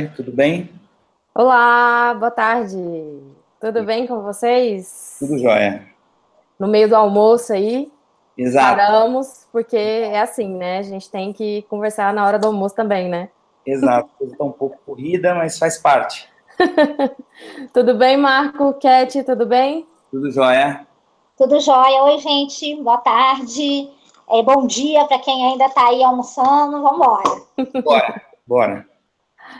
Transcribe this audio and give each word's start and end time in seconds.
tarde, 0.00 0.12
tudo 0.16 0.32
bem? 0.32 0.70
Olá, 1.34 2.14
boa 2.14 2.30
tarde. 2.30 2.76
Tudo 3.60 3.84
bem 3.84 4.06
com 4.06 4.22
vocês? 4.22 5.16
Tudo 5.18 5.38
jóia. 5.38 5.86
No 6.58 6.66
meio 6.66 6.88
do 6.88 6.96
almoço 6.96 7.52
aí, 7.52 7.90
Exato. 8.36 8.76
paramos, 8.76 9.46
porque 9.52 9.76
é 9.76 10.20
assim, 10.20 10.48
né? 10.48 10.78
A 10.78 10.82
gente 10.82 11.10
tem 11.10 11.32
que 11.32 11.62
conversar 11.68 12.12
na 12.14 12.26
hora 12.26 12.38
do 12.38 12.46
almoço 12.46 12.74
também, 12.74 13.08
né? 13.08 13.28
Exato. 13.66 14.10
Está 14.22 14.44
um 14.44 14.52
pouco 14.52 14.78
corrida, 14.86 15.34
mas 15.34 15.58
faz 15.58 15.78
parte. 15.78 16.28
tudo 17.72 17.94
bem, 17.94 18.16
Marco? 18.16 18.74
Cat, 18.74 19.22
tudo 19.24 19.46
bem? 19.46 19.86
Tudo 20.10 20.30
jóia. 20.30 20.86
Tudo 21.36 21.60
jóia. 21.60 22.02
Oi, 22.04 22.18
gente. 22.18 22.82
Boa 22.82 22.98
tarde. 22.98 23.90
É, 24.30 24.42
bom 24.42 24.66
dia 24.66 25.04
para 25.06 25.18
quem 25.18 25.46
ainda 25.46 25.66
está 25.66 25.88
aí 25.88 26.02
almoçando. 26.02 26.82
Vamos 26.82 26.96
embora. 26.96 27.82
Bora, 27.82 28.22
bora. 28.46 28.89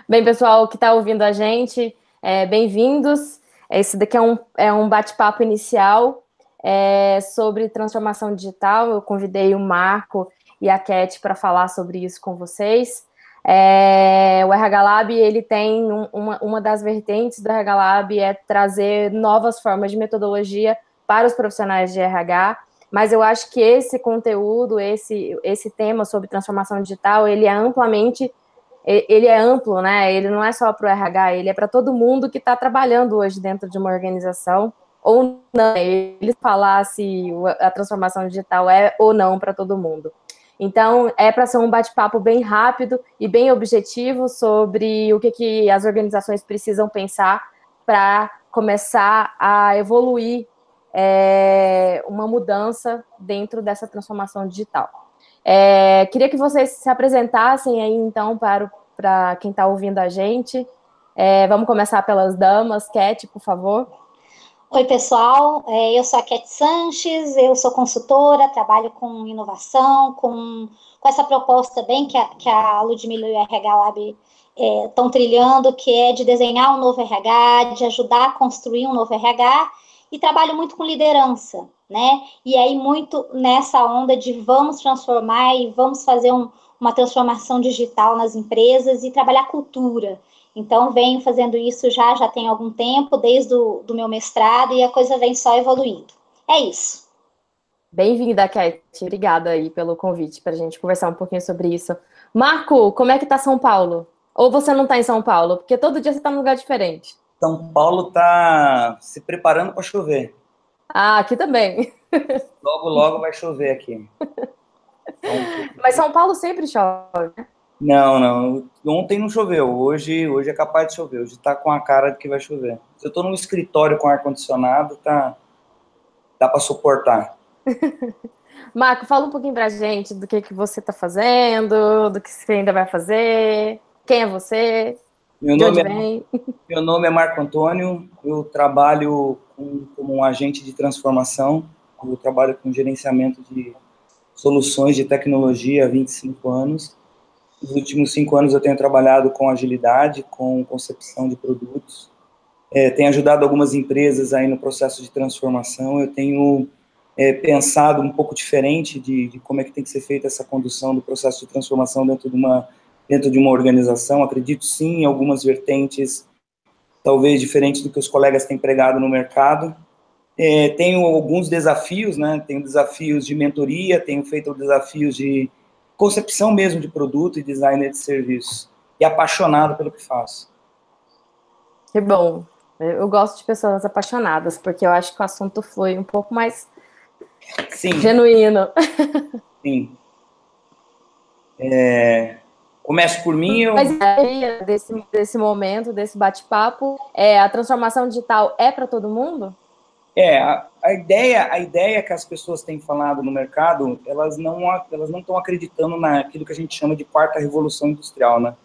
Bem, 0.09 0.25
pessoal 0.25 0.69
que 0.69 0.77
está 0.77 0.93
ouvindo 0.93 1.23
a 1.23 1.33
gente, 1.33 1.97
é, 2.23 2.47
bem-vindos. 2.47 3.41
Esse 3.71 3.97
daqui 3.97 4.17
é 4.17 4.21
um, 4.21 4.39
é 4.57 4.73
um 4.73 4.89
bate-papo 4.89 5.43
inicial 5.43 6.23
é, 6.63 7.21
sobre 7.21 7.69
transformação 7.69 8.35
digital. 8.35 8.91
Eu 8.91 9.03
convidei 9.03 9.55
o 9.55 9.61
Marco 9.61 10.31
e 10.61 10.69
a 10.69 10.79
Cat 10.79 11.21
para 11.21 11.35
falar 11.35 11.69
sobre 11.69 12.05
isso 12.05 12.21
com 12.21 12.37
vocês. 12.37 13.05
É, 13.45 14.43
o 14.47 14.53
RH 14.53 14.83
Lab, 14.83 15.15
ele 15.15 15.43
tem 15.43 15.91
um, 15.91 16.09
uma, 16.13 16.39
uma 16.43 16.61
das 16.61 16.83
vertentes 16.83 17.41
do 17.41 17.49
RH 17.49 17.75
Lab 17.75 18.19
é 18.19 18.35
trazer 18.35 19.11
novas 19.11 19.61
formas 19.61 19.91
de 19.91 19.97
metodologia 19.97 20.77
para 21.07 21.27
os 21.27 21.33
profissionais 21.33 21.93
de 21.93 22.01
RH, 22.01 22.59
mas 22.91 23.13
eu 23.13 23.23
acho 23.23 23.51
que 23.51 23.61
esse 23.61 23.99
conteúdo, 23.99 24.79
esse, 24.79 25.39
esse 25.43 25.71
tema 25.71 26.05
sobre 26.05 26.29
transformação 26.29 26.83
digital, 26.83 27.27
ele 27.27 27.47
é 27.47 27.53
amplamente 27.53 28.31
ele 28.85 29.27
é 29.27 29.39
amplo, 29.39 29.81
né? 29.83 30.13
Ele 30.13 30.29
não 30.29 30.43
é 30.43 30.53
só 30.53 30.73
para 30.73 30.87
o 30.87 30.91
RH, 30.91 31.35
ele 31.35 31.49
é 31.49 31.55
para 31.55 31.69
todo 31.69 31.93
mundo 31.93 32.31
que 32.31 32.39
está 32.39 32.57
trabalhando 32.57 33.17
hoje 33.17 33.41
dentro 33.41 33.69
de 33.69 33.79
uma 33.79 33.91
organização, 33.91 34.73
ou 35.03 35.41
não. 35.53 35.77
Ele 35.77 36.35
falar 36.41 36.85
se 36.85 37.31
a 37.61 37.71
transformação 37.71 38.27
digital 38.27 38.69
é 38.69 38.95
ou 38.99 39.13
não 39.13 39.39
para 39.39 39.55
todo 39.55 39.77
mundo. 39.77 40.13
Então, 40.59 41.11
é 41.17 41.33
para 41.33 41.47
ser 41.47 41.57
um 41.57 41.71
bate-papo 41.71 42.21
bem 42.21 42.43
rápido 42.43 43.01
e 43.19 43.27
bem 43.27 43.51
objetivo 43.51 44.29
sobre 44.29 45.13
o 45.15 45.19
que, 45.19 45.31
que 45.31 45.71
as 45.71 45.87
organizações 45.87 46.43
precisam 46.43 46.87
pensar 46.87 47.49
para 47.87 48.31
começar 48.51 49.35
a 49.39 49.77
evoluir 49.79 50.47
é, 50.93 52.05
uma 52.07 52.27
mudança 52.27 53.03
dentro 53.19 53.63
dessa 53.63 53.87
transformação 53.87 54.47
digital. 54.47 55.10
É, 55.53 56.07
queria 56.07 56.29
que 56.29 56.37
vocês 56.37 56.71
se 56.71 56.89
apresentassem 56.89 57.83
aí, 57.83 57.93
então, 57.93 58.39
para, 58.39 58.71
para 58.97 59.35
quem 59.35 59.51
está 59.51 59.67
ouvindo 59.67 59.99
a 59.99 60.09
gente. 60.09 60.65
É, 61.17 61.49
vamos 61.49 61.67
começar 61.67 62.03
pelas 62.03 62.37
damas. 62.37 62.89
Cat, 62.89 63.27
por 63.27 63.43
favor. 63.43 63.89
Oi, 64.71 64.85
pessoal. 64.85 65.65
É, 65.67 65.99
eu 65.99 66.05
sou 66.05 66.21
a 66.21 66.23
Cat 66.23 66.49
Sanches, 66.49 67.37
eu 67.37 67.57
sou 67.57 67.73
consultora, 67.73 68.47
trabalho 68.51 68.93
com 68.93 69.27
inovação, 69.27 70.13
com, 70.13 70.69
com 71.01 71.09
essa 71.09 71.25
proposta 71.25 71.83
bem 71.83 72.07
que 72.07 72.17
a, 72.17 72.27
que 72.27 72.49
a 72.49 72.83
Ludmilla 72.83 73.27
e 73.27 73.33
o 73.33 73.43
RH 73.43 73.75
Lab 73.75 74.17
estão 74.87 75.09
é, 75.09 75.11
trilhando, 75.11 75.73
que 75.73 75.93
é 75.93 76.13
de 76.13 76.25
desenhar 76.25 76.77
um 76.77 76.81
novo 76.81 77.01
RH, 77.01 77.75
de 77.75 77.85
ajudar 77.87 78.25
a 78.25 78.33
construir 78.35 78.87
um 78.87 78.95
novo 78.95 79.13
RH, 79.13 79.73
e 80.13 80.19
trabalho 80.21 80.55
muito 80.55 80.77
com 80.77 80.85
liderança 80.85 81.69
né? 81.91 82.21
E 82.45 82.57
aí, 82.57 82.77
muito 82.77 83.27
nessa 83.33 83.85
onda 83.85 84.17
de 84.17 84.33
vamos 84.41 84.81
transformar 84.81 85.57
e 85.57 85.71
vamos 85.71 86.05
fazer 86.05 86.33
um, 86.33 86.49
uma 86.81 86.93
transformação 86.93 87.61
digital 87.61 88.17
nas 88.17 88.37
empresas 88.37 89.03
e 89.03 89.11
trabalhar 89.11 89.49
cultura. 89.49 90.21
Então, 90.55 90.93
venho 90.93 91.21
fazendo 91.21 91.57
isso 91.57 91.91
já, 91.91 92.15
já 92.15 92.29
tem 92.29 92.49
algum 92.49 92.71
tempo, 92.71 93.17
desde 93.17 93.55
o 93.55 93.83
do 93.85 93.95
meu 93.95 94.09
mestrado, 94.09 94.73
e 94.73 94.83
a 94.83 94.89
coisa 94.89 95.19
vem 95.19 95.35
só 95.35 95.59
evoluindo. 95.59 96.15
É 96.49 96.61
isso. 96.61 97.09
Bem-vinda, 97.93 98.49
Cat. 98.49 98.81
Obrigada 99.03 99.51
aí 99.51 99.69
pelo 99.69 99.97
convite 99.97 100.41
para 100.41 100.53
a 100.53 100.57
gente 100.57 100.79
conversar 100.79 101.09
um 101.09 101.15
pouquinho 101.15 101.41
sobre 101.41 101.75
isso. 101.75 101.97
Marco, 102.33 102.93
como 102.93 103.11
é 103.11 103.19
que 103.19 103.27
tá 103.27 103.37
São 103.37 103.59
Paulo? 103.59 104.07
Ou 104.33 104.51
você 104.51 104.73
não 104.73 104.85
está 104.85 104.97
em 104.97 105.03
São 105.03 105.21
Paulo? 105.23 105.57
Porque 105.57 105.77
todo 105.77 106.01
dia 106.01 106.13
você 106.13 106.19
está 106.19 106.31
num 106.31 106.39
lugar 106.39 106.55
diferente. 106.55 107.17
São 107.41 107.73
Paulo 107.73 108.09
está 108.09 108.97
se 109.01 109.21
preparando 109.21 109.73
para 109.73 109.83
chover. 109.83 110.40
Ah, 110.93 111.19
aqui 111.19 111.37
também. 111.37 111.93
Logo, 112.63 112.89
logo 112.89 113.21
vai 113.21 113.33
chover 113.33 113.71
aqui. 113.71 114.09
Mas 115.81 115.95
São 115.95 116.11
Paulo 116.13 116.35
sempre 116.35 116.67
chove, 116.67 117.31
né? 117.37 117.47
Não, 117.81 118.21
não. 118.21 118.69
Ontem 118.87 119.19
não 119.19 119.29
choveu. 119.29 119.79
Hoje, 119.79 120.29
hoje 120.29 120.51
é 120.51 120.53
capaz 120.53 120.89
de 120.89 120.95
chover. 120.95 121.21
Hoje 121.21 121.39
tá 121.39 121.55
com 121.55 121.71
a 121.71 121.81
cara 121.81 122.11
de 122.11 122.19
que 122.19 122.29
vai 122.29 122.39
chover. 122.39 122.79
Se 122.97 123.07
eu 123.07 123.13
tô 123.13 123.23
num 123.23 123.33
escritório 123.33 123.97
com 123.97 124.09
ar-condicionado, 124.09 124.97
tá. 124.97 125.37
dá 126.39 126.49
para 126.49 126.61
suportar. 126.61 127.39
Marco, 128.75 129.07
fala 129.07 129.27
um 129.27 129.31
pouquinho 129.31 129.55
pra 129.55 129.69
gente 129.69 130.13
do 130.13 130.27
que, 130.27 130.43
que 130.43 130.53
você 130.53 130.83
tá 130.83 130.93
fazendo, 130.93 132.11
do 132.11 132.21
que 132.21 132.31
você 132.31 132.53
ainda 132.53 132.73
vai 132.73 132.87
fazer. 132.87 133.81
Quem 134.05 134.23
é 134.23 134.27
você? 134.27 134.99
Meu 135.41 135.57
nome, 135.57 135.81
é, 135.81 136.41
meu 136.69 136.83
nome 136.83 137.07
é 137.07 137.11
Marco 137.11 137.41
Antônio, 137.41 138.07
eu 138.23 138.45
trabalho 138.45 139.39
com, 139.61 139.85
como 139.95 140.15
um 140.15 140.25
agente 140.25 140.65
de 140.65 140.73
transformação, 140.73 141.67
eu 142.03 142.17
trabalho 142.17 142.57
com 142.63 142.73
gerenciamento 142.73 143.43
de 143.51 143.75
soluções 144.35 144.97
de 144.97 145.05
tecnologia 145.05 145.85
há 145.85 145.89
25 145.89 146.49
anos. 146.49 146.97
Nos 147.63 147.73
últimos 147.73 148.13
cinco 148.13 148.39
anos 148.39 148.55
eu 148.55 148.61
tenho 148.61 148.75
trabalhado 148.75 149.31
com 149.31 149.51
agilidade, 149.51 150.25
com 150.31 150.65
concepção 150.65 151.29
de 151.29 151.37
produtos, 151.37 152.11
é, 152.73 152.89
tenho 152.89 153.11
ajudado 153.11 153.45
algumas 153.45 153.75
empresas 153.75 154.33
aí 154.33 154.47
no 154.47 154.57
processo 154.57 155.03
de 155.03 155.11
transformação, 155.11 156.01
eu 156.01 156.07
tenho 156.07 156.67
é, 157.19 157.35
pensado 157.35 158.01
um 158.01 158.11
pouco 158.11 158.35
diferente 158.35 158.99
de, 158.99 159.29
de 159.29 159.39
como 159.41 159.61
é 159.61 159.65
que 159.65 159.73
tem 159.73 159.85
que 159.85 159.91
ser 159.91 160.01
feita 160.01 160.27
essa 160.27 160.43
condução 160.43 160.95
do 160.95 161.03
processo 161.03 161.41
de 161.41 161.53
transformação 161.53 162.07
dentro 162.07 162.31
de 162.31 162.37
uma 162.37 162.67
dentro 163.07 163.29
de 163.29 163.41
uma 163.41 163.51
organização. 163.51 164.23
Acredito 164.23 164.65
sim 164.65 165.01
em 165.01 165.05
algumas 165.05 165.43
vertentes, 165.43 166.25
talvez 167.03 167.41
diferentes 167.41 167.83
do 167.83 167.91
que 167.91 167.99
os 167.99 168.09
colegas 168.09 168.45
têm 168.45 168.59
pregado 168.59 169.01
no 169.01 169.09
mercado. 169.09 169.75
É, 170.39 170.71
tenho 170.71 171.05
alguns 171.05 171.49
desafios, 171.49 172.17
né? 172.17 172.43
Tenho 172.47 172.63
desafios 172.63 173.27
de 173.27 173.35
mentoria, 173.35 174.01
tenho 174.01 174.25
feito 174.25 174.55
desafios 174.55 175.17
de 175.17 175.51
concepção 175.97 176.53
mesmo 176.53 176.81
de 176.81 176.89
produto 176.89 177.39
e 177.39 177.43
designer 177.43 177.91
de 177.91 177.99
serviço. 177.99 178.71
E 178.99 179.05
apaixonado 179.05 179.77
pelo 179.77 179.91
que 179.91 180.03
faço. 180.03 180.51
Que 181.93 182.01
bom. 182.01 182.45
Eu 182.79 183.07
gosto 183.09 183.39
de 183.39 183.45
pessoas 183.45 183.85
apaixonadas, 183.85 184.57
porque 184.57 184.87
eu 184.87 184.91
acho 184.91 185.15
que 185.15 185.21
o 185.21 185.25
assunto 185.25 185.61
foi 185.61 185.99
um 185.99 186.03
pouco 186.03 186.33
mais 186.33 186.67
Sim. 187.69 188.01
genuíno. 188.01 188.69
Sim. 189.63 189.95
É, 191.59 192.40
Começo 192.91 193.23
por 193.23 193.37
mim. 193.37 193.61
Eu... 193.61 193.75
Mas 193.75 193.89
a 194.01 194.21
ideia 194.21 194.65
desse, 194.65 195.05
desse 195.13 195.39
momento, 195.39 195.93
desse 195.93 196.19
bate-papo, 196.19 196.99
é 197.15 197.39
a 197.39 197.49
transformação 197.49 198.09
digital 198.09 198.57
é 198.59 198.73
para 198.73 198.85
todo 198.85 199.09
mundo? 199.09 199.55
É, 200.17 200.39
a, 200.39 200.67
a, 200.83 200.93
ideia, 200.93 201.49
a 201.53 201.61
ideia 201.61 202.03
que 202.03 202.13
as 202.13 202.25
pessoas 202.25 202.65
têm 202.65 202.81
falado 202.81 203.23
no 203.23 203.31
mercado, 203.31 204.01
elas 204.05 204.37
não 204.37 204.59
elas 204.91 205.09
não 205.09 205.21
estão 205.21 205.39
acreditando 205.39 205.97
naquilo 206.01 206.45
que 206.45 206.51
a 206.51 206.57
gente 206.57 206.77
chama 206.77 206.97
de 206.97 207.05
quarta 207.05 207.39
revolução 207.39 207.91
industrial, 207.91 208.41
né? 208.41 208.57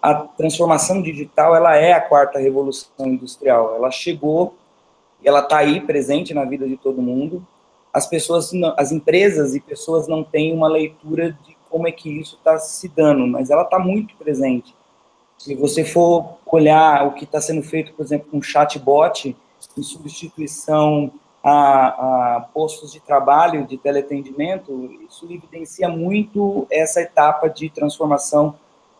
A 0.00 0.14
transformação 0.14 1.02
digital, 1.02 1.54
ela 1.54 1.76
é 1.76 1.92
a 1.92 2.00
quarta 2.00 2.38
revolução 2.38 2.88
industrial. 3.04 3.74
Ela 3.76 3.90
chegou, 3.90 4.54
ela 5.22 5.40
está 5.40 5.58
aí 5.58 5.78
presente 5.82 6.32
na 6.32 6.46
vida 6.46 6.66
de 6.66 6.78
todo 6.78 7.02
mundo. 7.02 7.46
As 7.92 8.06
pessoas, 8.06 8.50
as 8.78 8.92
empresas 8.92 9.54
e 9.54 9.60
pessoas 9.60 10.08
não 10.08 10.24
têm 10.24 10.54
uma 10.54 10.68
leitura 10.68 11.36
de 11.46 11.53
como 11.74 11.88
é 11.88 11.90
que 11.90 12.08
isso 12.08 12.36
está 12.36 12.56
se 12.56 12.86
dando, 12.86 13.26
mas 13.26 13.50
ela 13.50 13.62
está 13.62 13.80
muito 13.80 14.14
presente. 14.14 14.72
Se 15.36 15.56
você 15.56 15.84
for 15.84 16.36
olhar 16.46 17.04
o 17.04 17.14
que 17.14 17.24
está 17.24 17.40
sendo 17.40 17.64
feito, 17.64 17.92
por 17.94 18.04
exemplo, 18.04 18.28
com 18.30 18.40
chatbot, 18.40 19.36
em 19.76 19.82
substituição 19.82 21.10
a, 21.42 22.36
a, 22.36 22.40
postos 22.54 22.92
de 22.92 23.00
trabalho, 23.00 23.66
de 23.66 23.76
teleatendimento, 23.76 24.88
isso 25.10 25.26
evidencia 25.28 25.88
muito 25.88 26.64
essa 26.70 27.00
etapa 27.00 27.50
de 27.50 27.68
transformação 27.70 28.54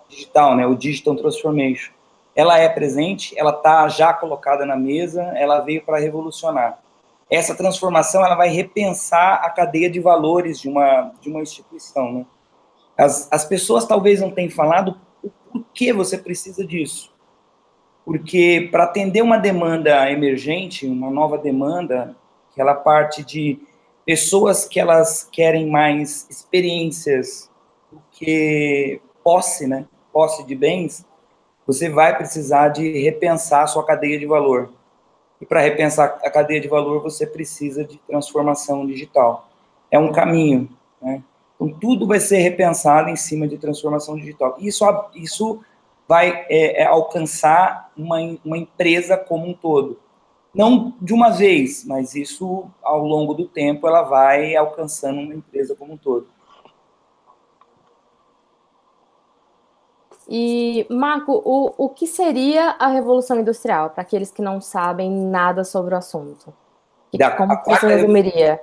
digital, 0.09 0.57
né, 0.57 0.67
o 0.67 0.75
digital 0.75 1.15
transformation. 1.15 1.93
Ela 2.35 2.59
é 2.59 2.69
presente, 2.69 3.39
ela 3.39 3.53
está 3.53 3.87
já 3.87 4.13
colocada 4.13 4.67
na 4.67 4.75
mesa, 4.75 5.23
ela 5.37 5.61
veio 5.61 5.81
para 5.81 6.01
revolucionar. 6.01 6.81
Essa 7.31 7.55
transformação 7.55 8.25
ela 8.27 8.35
vai 8.35 8.49
repensar 8.49 9.35
a 9.45 9.51
cadeia 9.51 9.89
de 9.89 10.01
valores 10.01 10.61
de 10.61 10.69
uma, 10.69 11.13
de 11.21 11.31
uma 11.31 11.41
instituição. 11.41 12.13
Né? 12.13 12.27
As, 12.97 13.29
as 13.31 13.45
pessoas 13.45 13.87
talvez 13.87 14.21
não 14.21 14.31
tenham 14.31 14.51
falado 14.51 15.01
o 15.23 15.31
porquê 15.53 15.93
você 15.93 16.17
precisa 16.17 16.65
disso. 16.67 17.13
Porque 18.05 18.69
para 18.71 18.85
atender 18.85 19.23
uma 19.23 19.39
demanda 19.39 20.11
emergente, 20.11 20.87
uma 20.87 21.11
nova 21.11 21.39
demanda, 21.39 22.15
que 22.55 22.61
ela 22.61 22.75
parte 22.75 23.25
de 23.25 23.59
pessoas 24.05 24.67
que 24.67 24.79
elas 24.79 25.27
querem 25.31 25.69
mais 25.69 26.27
experiências 26.29 27.51
do 27.91 28.01
que 28.13 29.01
posse, 29.23 29.67
né? 29.67 29.87
Posse 30.13 30.45
de 30.45 30.55
bens. 30.55 31.05
você 31.67 31.89
vai 31.89 32.15
precisar 32.15 32.69
de 32.69 33.03
repensar 33.03 33.63
a 33.63 33.67
sua 33.67 33.85
cadeia 33.87 34.19
de 34.19 34.27
valor. 34.27 34.71
E 35.41 35.47
para 35.47 35.61
repensar 35.61 36.19
a 36.23 36.31
cadeia 36.31 36.61
de 36.61 36.69
valor, 36.69 37.03
você 37.03 37.27
precisa 37.27 37.83
de 37.85 37.97
transformação 38.07 38.87
digital. 38.87 39.49
É 39.91 39.99
um 39.99 40.13
caminho, 40.13 40.69
né? 41.01 41.23
Então, 41.55 41.79
tudo 41.79 42.07
vai 42.07 42.21
ser 42.21 42.39
repensado 42.39 43.09
em 43.09 43.17
cima 43.17 43.47
de 43.47 43.59
transformação 43.59 44.17
digital. 44.17 44.57
Isso, 44.59 44.85
isso 45.15 45.61
vai 46.07 46.47
é, 46.49 46.83
é, 46.83 46.87
alcançar 46.87 47.91
uma, 47.97 48.19
uma 48.45 48.59
empresa 48.59 49.17
como 49.17 49.47
um 49.47 49.55
todo. 49.55 49.99
Não 50.55 50.95
de 51.01 51.13
uma 51.13 51.31
vez, 51.31 51.85
mas 51.85 52.15
isso, 52.15 52.71
ao 52.83 53.05
longo 53.05 53.35
do 53.35 53.49
tempo, 53.49 53.89
ela 53.89 54.03
vai 54.03 54.55
alcançando 54.55 55.21
uma 55.21 55.35
empresa 55.35 55.75
como 55.75 55.95
um 55.95 55.97
todo. 55.97 56.29
E, 60.29 60.87
Marco, 60.89 61.43
o, 61.45 61.75
o 61.77 61.89
que 61.89 62.07
seria 62.07 62.77
a 62.79 62.89
Revolução 62.89 63.39
Industrial, 63.41 63.91
para 63.91 64.03
aqueles 64.03 64.31
que 64.31 64.41
não 64.41 64.61
sabem 64.61 65.11
nada 65.11 65.65
sobre 65.65 65.95
o 65.95 65.99
assunto? 65.99 66.55
Da, 67.13 67.33
como 67.33 67.55
você 67.65 67.87
resumiria? 67.87 68.61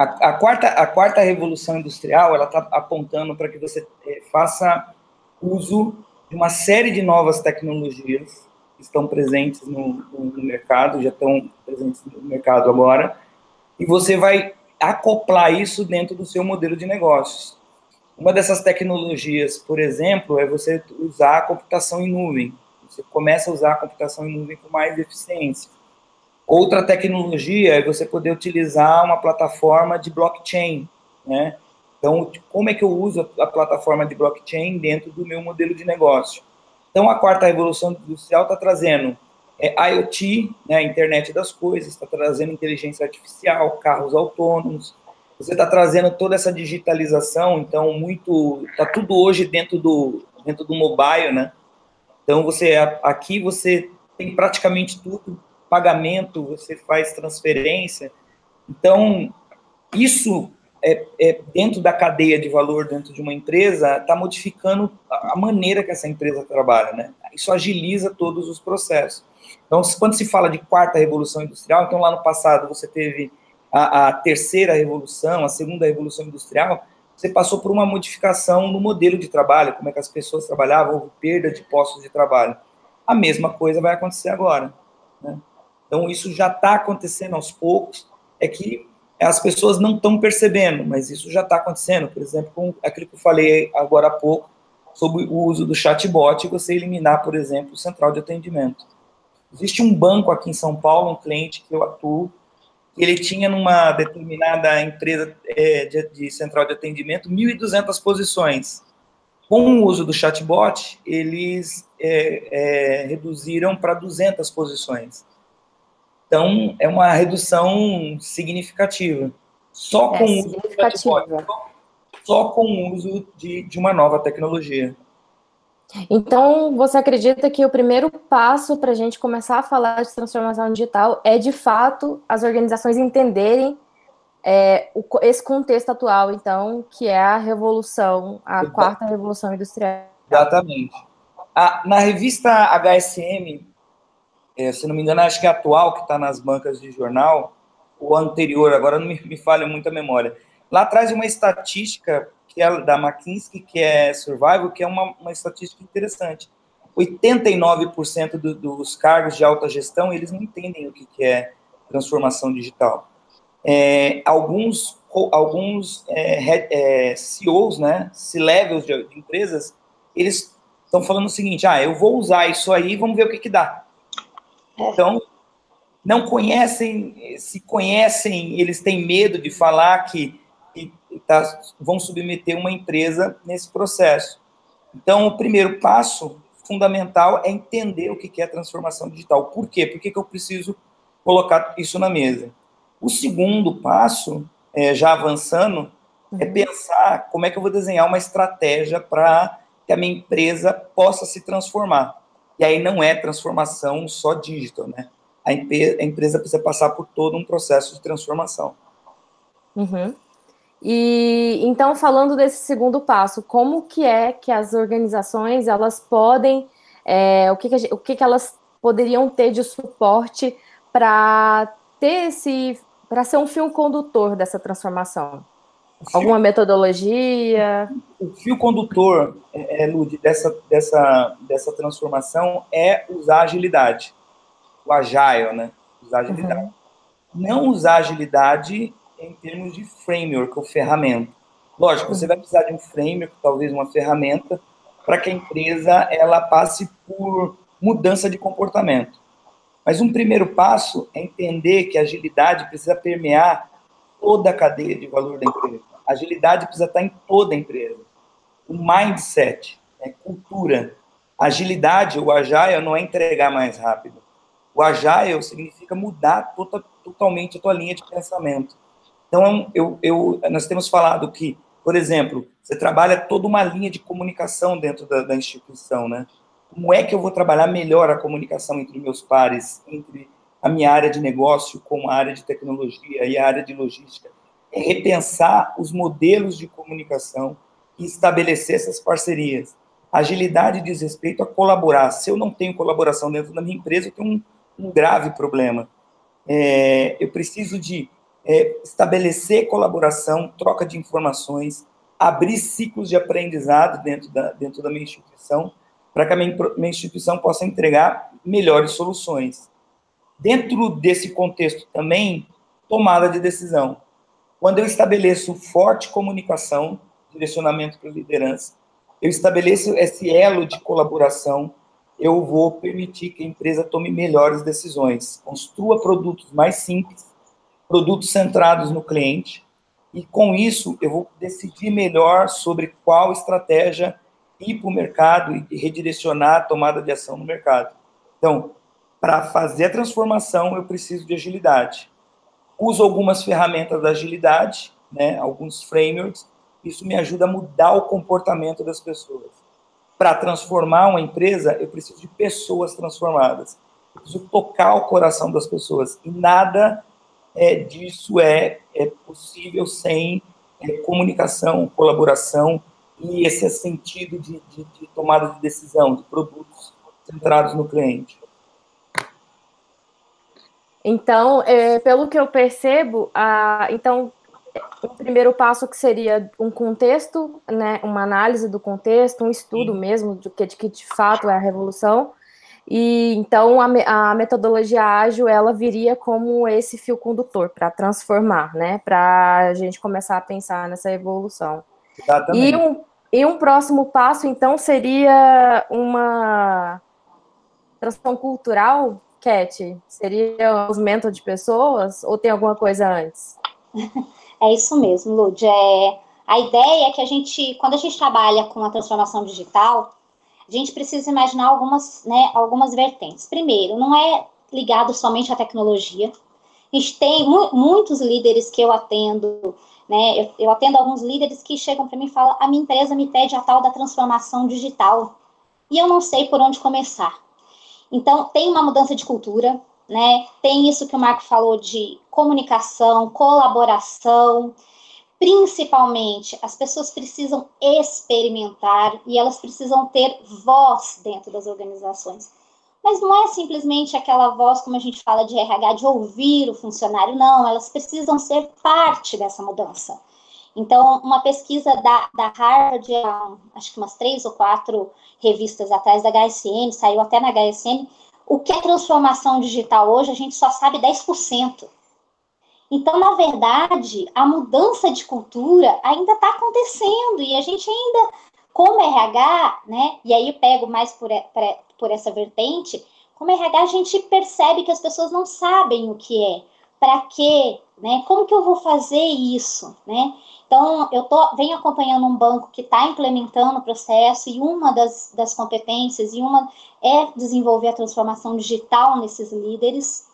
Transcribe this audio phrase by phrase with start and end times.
[0.00, 4.94] A, a, quarta, a quarta Revolução Industrial, ela está apontando para que você é, faça
[5.42, 5.94] uso
[6.30, 8.48] de uma série de novas tecnologias
[8.78, 13.14] que estão presentes no, no mercado, já estão presentes no mercado agora,
[13.78, 17.58] e você vai acoplar isso dentro do seu modelo de negócios.
[18.16, 22.54] Uma dessas tecnologias, por exemplo, é você usar a computação em nuvem.
[22.88, 25.70] Você começa a usar a computação em nuvem com mais eficiência.
[26.50, 30.88] Outra tecnologia é você poder utilizar uma plataforma de blockchain,
[31.24, 31.56] né?
[31.96, 35.84] Então, como é que eu uso a plataforma de blockchain dentro do meu modelo de
[35.84, 36.42] negócio?
[36.90, 39.16] Então, a quarta revolução industrial está trazendo
[39.60, 44.92] é, IoT, né, internet das coisas, está trazendo inteligência artificial, carros autônomos,
[45.38, 50.74] você está trazendo toda essa digitalização, então muito está tudo hoje dentro do dentro do
[50.74, 51.52] mobile, né?
[52.24, 53.88] Então você aqui você
[54.18, 55.38] tem praticamente tudo,
[55.70, 58.10] pagamento, você faz transferência.
[58.68, 59.32] Então
[59.94, 60.50] isso
[60.82, 65.82] é, é dentro da cadeia de valor dentro de uma empresa está modificando a maneira
[65.82, 67.14] que essa empresa trabalha, né?
[67.32, 69.24] Isso agiliza todos os processos.
[69.66, 73.32] Então quando se fala de quarta revolução industrial, então lá no passado você teve
[73.72, 76.84] a, a terceira revolução, a segunda revolução industrial,
[77.20, 80.94] você passou por uma modificação no modelo de trabalho, como é que as pessoas trabalhavam,
[80.94, 82.56] houve perda de postos de trabalho.
[83.06, 84.72] A mesma coisa vai acontecer agora.
[85.20, 85.38] Né?
[85.90, 88.06] Então, isso já está acontecendo aos poucos,
[88.38, 88.86] é que
[89.20, 92.06] as pessoas não estão percebendo, mas isso já está acontecendo.
[92.06, 94.48] Por exemplo, com aquilo que eu falei agora há pouco,
[94.94, 98.86] sobre o uso do chatbot e você eliminar, por exemplo, o central de atendimento.
[99.52, 102.30] Existe um banco aqui em São Paulo, um cliente que eu atuo,
[102.96, 108.82] ele tinha numa determinada empresa é, de, de, central de atendimento 1.200 posições.
[109.48, 115.24] Com o uso do chatbot, eles é, é, reduziram para 200 posições.
[116.30, 119.32] Então, é uma redução significativa.
[119.72, 121.46] Só é com o uso do chatbot, só,
[122.22, 124.94] só com o uso de, de uma nova tecnologia.
[126.08, 130.72] Então, você acredita que o primeiro passo para a gente começar a falar de transformação
[130.72, 133.76] digital é, de fato, as organizações entenderem
[134.44, 140.04] é, o, esse contexto atual, então, que é a revolução, a quarta revolução industrial.
[140.30, 140.94] Exatamente.
[141.52, 143.66] A, na revista HSM,
[144.60, 147.56] é, se não me engano, acho que é atual, que está nas bancas de jornal,
[147.98, 150.36] o anterior, agora não me, me falha muito a memória.
[150.70, 155.32] Lá traz uma estatística que é da McKinsey, que é Survival, que é uma, uma
[155.32, 156.50] estatística interessante.
[156.96, 161.52] 89% do, dos cargos de alta gestão, eles não entendem o que, que é
[161.88, 163.08] transformação digital.
[163.64, 164.98] É, alguns
[165.32, 169.74] alguns é, é, CEOs, né, C-levels de, de, empresas,
[170.14, 173.38] eles estão falando o seguinte, ah, eu vou usar isso aí, vamos ver o que
[173.38, 173.84] que dá.
[174.88, 175.20] Então,
[176.04, 180.40] não conhecem, se conhecem, eles têm medo de falar que
[181.26, 184.40] tá, vão submeter uma empresa nesse processo.
[184.94, 189.46] Então, o primeiro passo fundamental é entender o que é transformação digital.
[189.46, 189.86] Por quê?
[189.86, 190.76] Por que, que eu preciso
[191.24, 192.50] colocar isso na mesa?
[193.00, 195.90] O segundo passo, é, já avançando,
[196.38, 196.52] é uhum.
[196.52, 201.26] pensar como é que eu vou desenhar uma estratégia para que a minha empresa possa
[201.26, 202.19] se transformar.
[202.60, 205.08] E aí não é transformação só digital, né?
[205.42, 208.74] A, empresa precisa passar por todo um processo de transformação.
[209.74, 210.14] Uhum.
[210.82, 216.68] E então, falando desse segundo passo, como que é que as organizações elas podem,
[217.02, 220.54] é, o, que, que, o que, que elas poderiam ter de suporte
[220.92, 225.42] para ter esse, para ser um fio condutor dessa transformação?
[226.14, 227.90] Alguma metodologia?
[228.18, 234.14] O fio condutor, é, é, Lud, dessa, dessa, dessa transformação é usar agilidade.
[234.86, 235.70] O agile, né?
[236.02, 236.62] Usar agilidade.
[236.62, 236.70] Uhum.
[237.34, 241.30] Não usar agilidade em termos de framework ou ferramenta.
[241.78, 244.58] Lógico, você vai precisar de um framework, talvez uma ferramenta,
[245.04, 249.18] para que a empresa ela passe por mudança de comportamento.
[249.84, 253.70] Mas um primeiro passo é entender que a agilidade precisa permear
[254.20, 255.89] toda a cadeia de valor da empresa.
[256.10, 258.00] Agilidade precisa estar em toda a empresa.
[258.68, 260.96] O mindset, né, cultura.
[261.38, 264.20] Agilidade, o agile não é entregar mais rápido.
[264.74, 268.76] O agile significa mudar tota, totalmente a tua linha de pensamento.
[269.28, 274.00] Então, eu, eu, nós temos falado que, por exemplo, você trabalha toda uma linha de
[274.00, 276.26] comunicação dentro da, da instituição, né?
[276.74, 280.28] Como é que eu vou trabalhar melhor a comunicação entre meus pares, entre
[280.60, 284.39] a minha área de negócio com a área de tecnologia e a área de logística?
[284.72, 287.56] É repensar os modelos de comunicação
[287.98, 289.76] e estabelecer essas parcerias.
[290.12, 292.10] Agilidade diz respeito a colaborar.
[292.10, 294.42] Se eu não tenho colaboração dentro da minha empresa, eu tenho um,
[294.78, 295.88] um grave problema.
[296.48, 298.08] É, eu preciso de
[298.44, 301.86] é, estabelecer colaboração, troca de informações,
[302.18, 305.72] abrir ciclos de aprendizado dentro da, dentro da minha instituição,
[306.12, 309.70] para que a minha, minha instituição possa entregar melhores soluções.
[310.38, 312.46] Dentro desse contexto também,
[312.88, 313.98] tomada de decisão.
[314.60, 317.00] Quando eu estabeleço forte comunicação,
[317.32, 318.74] direcionamento para a liderança,
[319.22, 321.74] eu estabeleço esse elo de colaboração,
[322.18, 327.26] eu vou permitir que a empresa tome melhores decisões, construa produtos mais simples,
[327.88, 329.64] produtos centrados no cliente,
[330.12, 334.20] e com isso eu vou decidir melhor sobre qual estratégia
[334.60, 337.96] ir para o mercado e redirecionar a tomada de ação no mercado.
[338.36, 338.72] Então,
[339.18, 342.09] para fazer a transformação, eu preciso de agilidade.
[342.80, 346.48] Uso algumas ferramentas da agilidade, né, alguns frameworks,
[346.82, 349.50] isso me ajuda a mudar o comportamento das pessoas.
[350.16, 353.78] Para transformar uma empresa, eu preciso de pessoas transformadas.
[354.14, 356.18] Eu preciso tocar o coração das pessoas.
[356.24, 357.04] E nada
[357.54, 360.42] é, disso é, é possível sem
[360.80, 362.82] é, comunicação, colaboração
[363.18, 366.94] e esse sentido de, de, de tomada de decisão, de produtos
[367.24, 368.38] centrados no cliente.
[371.04, 374.32] Então, é, pelo que eu percebo, a, então
[375.02, 380.36] um primeiro passo que seria um contexto, né, uma análise do contexto, um estudo mesmo
[380.36, 382.32] de que, de que de fato é a revolução.
[382.86, 389.00] E então a, a, metodologia ágil ela viria como esse fio condutor para transformar, né,
[389.04, 391.82] para a gente começar a pensar nessa evolução.
[392.18, 392.72] Exatamente.
[392.72, 393.00] E um,
[393.32, 397.00] e um próximo passo então seria uma
[398.00, 399.96] transformação cultural, Cat?
[400.08, 403.56] Seria os mentores de pessoas ou tem alguma coisa antes?
[404.62, 405.64] É isso mesmo, Lud.
[405.64, 410.10] É, a ideia é que a gente, quando a gente trabalha com a transformação digital,
[410.68, 413.46] a gente precisa imaginar algumas, né, algumas vertentes.
[413.46, 416.30] Primeiro, não é ligado somente à tecnologia.
[416.92, 419.74] A gente tem mu muitos líderes que eu atendo,
[420.08, 420.40] né?
[420.40, 423.28] Eu, eu atendo alguns líderes que chegam para mim e falam: a minha empresa me
[423.28, 425.36] pede a tal da transformação digital
[425.90, 427.38] e eu não sei por onde começar.
[428.10, 430.46] Então, tem uma mudança de cultura, né?
[430.60, 434.74] Tem isso que o Marco falou de comunicação, colaboração.
[435.38, 442.52] Principalmente, as pessoas precisam experimentar e elas precisam ter voz dentro das organizações.
[443.02, 446.74] Mas não é simplesmente aquela voz, como a gente fala de RH, de ouvir o
[446.74, 450.20] funcionário, não, elas precisam ser parte dessa mudança.
[450.74, 453.12] Então, uma pesquisa da, da Harvard,
[453.74, 455.10] acho que umas três ou quatro
[455.40, 458.06] revistas atrás da HSN, saiu até na HSN,
[458.46, 461.88] o que é transformação digital hoje, a gente só sabe 10%.
[462.90, 468.32] Então, na verdade, a mudança de cultura ainda está acontecendo e a gente ainda,
[468.72, 470.18] como RH, né?
[470.24, 471.30] E aí eu pego mais por,
[471.98, 473.04] por essa vertente,
[473.38, 476.62] como RH a gente percebe que as pessoas não sabem o que é,
[476.98, 478.24] para quê, né?
[478.26, 480.34] Como que eu vou fazer isso, né?
[480.70, 485.32] Então, eu tô, venho acompanhando um banco que está implementando o processo e uma das,
[485.34, 486.70] das competências e uma
[487.02, 490.28] é desenvolver a transformação digital nesses líderes.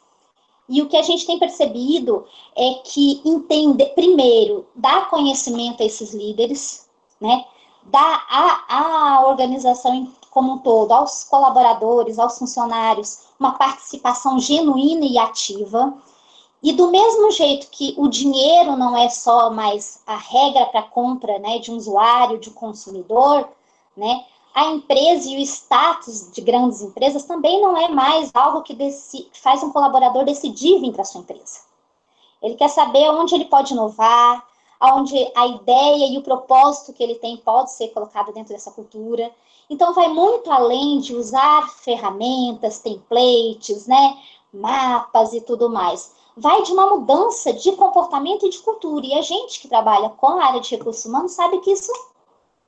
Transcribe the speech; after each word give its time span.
E 0.69 0.83
o 0.83 0.88
que 0.90 0.97
a 0.99 1.02
gente 1.02 1.26
tem 1.26 1.38
percebido 1.38 2.26
é 2.55 2.75
que 2.85 3.23
entender, 3.25 3.95
primeiro, 3.95 4.66
dar 4.75 5.09
conhecimento 5.09 5.83
a 5.83 5.87
esses 5.87 6.12
líderes, 6.12 6.87
né? 7.19 7.47
Dar 7.85 8.26
a, 8.28 9.16
a 9.16 9.26
organização 9.26 10.12
como 10.31 10.52
um 10.52 10.59
todo, 10.59 10.93
aos 10.93 11.25
colaboradores, 11.25 12.19
aos 12.19 12.38
funcionários, 12.38 13.21
uma 13.40 13.52
participação 13.52 14.38
genuína 14.38 15.07
e 15.07 15.16
ativa 15.16 15.97
e 16.66 16.73
do 16.73 16.90
mesmo 16.90 17.30
jeito 17.30 17.68
que 17.70 17.94
o 17.96 18.08
dinheiro 18.08 18.76
não 18.76 18.96
é 18.96 19.08
só 19.08 19.50
mais 19.50 20.02
a 20.04 20.16
regra 20.16 20.66
para 20.66 20.82
compra 20.82 21.38
né, 21.38 21.61
de 21.61 21.70
um 21.70 21.76
usuário, 21.76 22.40
de 22.40 22.50
um 22.50 22.54
consumidor, 22.54 23.49
né, 23.96 24.25
a 24.52 24.73
empresa 24.73 25.30
e 25.30 25.37
o 25.37 25.40
status 25.42 26.32
de 26.32 26.40
grandes 26.40 26.82
empresas 26.82 27.23
também 27.23 27.62
não 27.62 27.76
é 27.76 27.87
mais 27.87 28.32
algo 28.35 28.62
que 28.62 28.76
faz 29.32 29.62
um 29.62 29.70
colaborador 29.70 30.25
decidir 30.25 30.80
vir 30.80 30.92
para 30.92 31.02
a 31.02 31.04
sua 31.04 31.20
empresa. 31.20 31.61
Ele 32.42 32.56
quer 32.56 32.68
saber 32.68 33.11
onde 33.11 33.37
ele 33.37 33.44
pode 33.44 33.73
inovar, 33.73 34.44
onde 34.82 35.14
a 35.37 35.46
ideia 35.46 36.12
e 36.12 36.18
o 36.18 36.23
propósito 36.23 36.92
que 36.92 37.02
ele 37.02 37.14
tem 37.14 37.37
pode 37.37 37.70
ser 37.70 37.90
colocado 37.90 38.32
dentro 38.32 38.52
dessa 38.52 38.73
cultura. 38.73 39.30
Então, 39.70 39.94
vai 39.94 40.08
muito 40.08 40.50
além 40.50 40.99
de 40.99 41.14
usar 41.14 41.68
ferramentas, 41.68 42.80
templates, 42.80 43.87
né, 43.87 44.18
mapas 44.52 45.32
e 45.32 45.40
tudo 45.40 45.70
mais 45.70 46.16
vai 46.37 46.62
de 46.62 46.73
uma 46.73 46.87
mudança 46.87 47.52
de 47.52 47.73
comportamento 47.73 48.47
e 48.47 48.50
de 48.50 48.59
cultura. 48.59 49.07
E 49.07 49.14
a 49.14 49.23
gente 49.23 49.61
que 49.61 49.69
trabalha 49.69 50.11
com 50.11 50.26
a 50.26 50.45
área 50.45 50.61
de 50.61 50.71
recursos 50.71 51.05
humanos 51.05 51.33
sabe 51.33 51.59
que 51.61 51.71
isso 51.71 51.93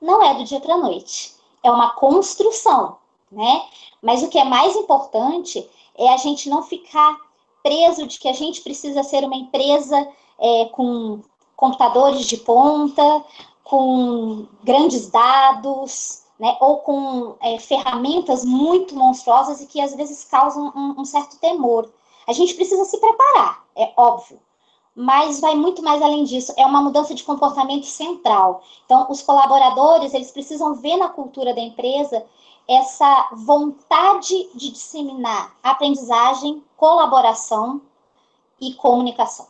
não 0.01 0.23
é 0.23 0.33
do 0.33 0.43
dia 0.43 0.59
para 0.59 0.73
a 0.73 0.77
noite. 0.77 1.35
É 1.63 1.69
uma 1.69 1.91
construção, 1.91 2.97
né? 3.31 3.63
Mas 4.01 4.23
o 4.23 4.29
que 4.29 4.39
é 4.39 4.43
mais 4.43 4.75
importante 4.75 5.69
é 5.95 6.09
a 6.13 6.17
gente 6.17 6.49
não 6.49 6.63
ficar 6.63 7.17
preso 7.61 8.07
de 8.07 8.17
que 8.17 8.29
a 8.29 8.33
gente 8.33 8.61
precisa 8.61 9.03
ser 9.03 9.23
uma 9.23 9.35
empresa 9.35 10.07
é, 10.39 10.65
com 10.65 11.19
computadores 11.55 12.25
de 12.25 12.37
ponta, 12.37 13.25
com 13.63 14.47
grandes 14.63 15.09
dados, 15.09 16.23
né, 16.39 16.55
ou 16.61 16.77
com 16.77 17.35
é, 17.41 17.59
ferramentas 17.59 18.45
muito 18.45 18.95
monstruosas 18.95 19.61
e 19.61 19.67
que 19.67 19.81
às 19.81 19.93
vezes 19.93 20.23
causam 20.23 20.71
um, 20.73 21.01
um 21.01 21.05
certo 21.05 21.37
temor. 21.37 21.89
A 22.29 22.31
gente 22.31 22.53
precisa 22.53 22.85
se 22.85 22.99
preparar, 22.99 23.65
é 23.75 23.91
óbvio, 23.97 24.39
mas 24.95 25.39
vai 25.39 25.55
muito 25.55 25.81
mais 25.81 25.99
além 25.99 26.25
disso. 26.25 26.53
É 26.55 26.63
uma 26.63 26.79
mudança 26.79 27.15
de 27.15 27.23
comportamento 27.23 27.87
central. 27.87 28.61
Então, 28.85 29.07
os 29.09 29.23
colaboradores 29.23 30.13
eles 30.13 30.29
precisam 30.29 30.75
ver 30.75 30.95
na 30.95 31.09
cultura 31.09 31.55
da 31.55 31.61
empresa 31.61 32.23
essa 32.67 33.29
vontade 33.31 34.47
de 34.53 34.69
disseminar 34.69 35.55
aprendizagem, 35.63 36.63
colaboração 36.77 37.81
e 38.61 38.75
comunicação. 38.75 39.47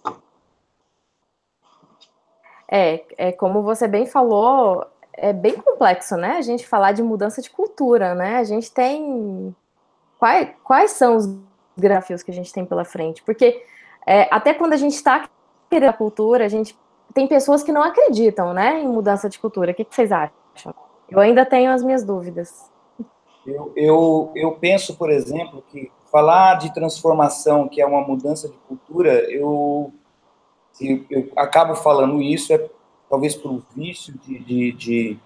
É, 2.66 3.04
é 3.18 3.32
como 3.34 3.62
você 3.62 3.90
bem 3.90 4.06
falou, 4.06 4.86
é 5.12 5.34
bem 5.34 5.58
complexo, 5.58 6.16
né? 6.16 6.38
A 6.38 6.42
gente 6.42 6.66
falar 6.66 6.94
de 6.94 7.04
mudança 7.04 7.42
de 7.42 7.50
cultura, 7.50 8.16
né? 8.16 8.38
A 8.38 8.46
gente 8.46 8.72
tem 8.72 9.54
quais, 10.18 10.56
quais 10.64 10.92
são 10.92 11.18
os 11.18 11.49
desafios 11.76 12.24
que 12.24 12.32
a 12.32 12.34
gente 12.34 12.52
tem 12.52 12.66
pela 12.66 12.86
frente? 12.86 13.24
Porque 13.24 13.64
é, 14.06 14.28
até 14.32 14.54
quando 14.54 14.74
a 14.74 14.78
gente 14.78 14.94
está 14.94 15.30
querendo 15.70 15.90
a 15.90 15.94
cultura, 15.94 16.46
a 16.46 16.50
gente 16.50 16.78
tem 17.14 17.28
pessoas 17.28 17.64
que 17.64 17.72
não 17.72 17.84
acreditam, 17.84 18.54
né, 18.54 18.82
em 18.82 18.88
mudança 18.88 19.30
de 19.30 19.40
cultura. 19.40 19.72
O 19.72 19.76
que, 19.76 19.86
que 19.86 19.96
vocês 19.96 20.12
acham? 20.12 20.74
Eu 21.10 21.20
ainda 21.20 21.46
tenho 21.46 21.72
as 21.72 21.84
minhas 21.84 22.04
dúvidas. 22.04 22.70
Eu, 23.46 23.72
eu, 23.76 24.32
eu 24.36 24.52
penso, 24.54 24.96
por 24.96 25.10
exemplo, 25.10 25.64
que 25.70 25.92
falar 26.12 26.56
de 26.56 26.74
transformação, 26.74 27.68
que 27.68 27.82
é 27.82 27.86
uma 27.86 28.02
mudança 28.02 28.48
de 28.48 28.58
cultura, 28.68 29.14
eu, 29.32 29.92
eu, 30.80 31.06
eu 31.10 31.32
acabo 31.36 31.76
falando 31.76 32.22
isso, 32.22 32.54
é 32.54 32.70
talvez 33.10 33.36
por 33.36 33.62
vício 33.76 34.14
de, 34.20 34.40
de, 34.40 34.72
de, 34.74 35.20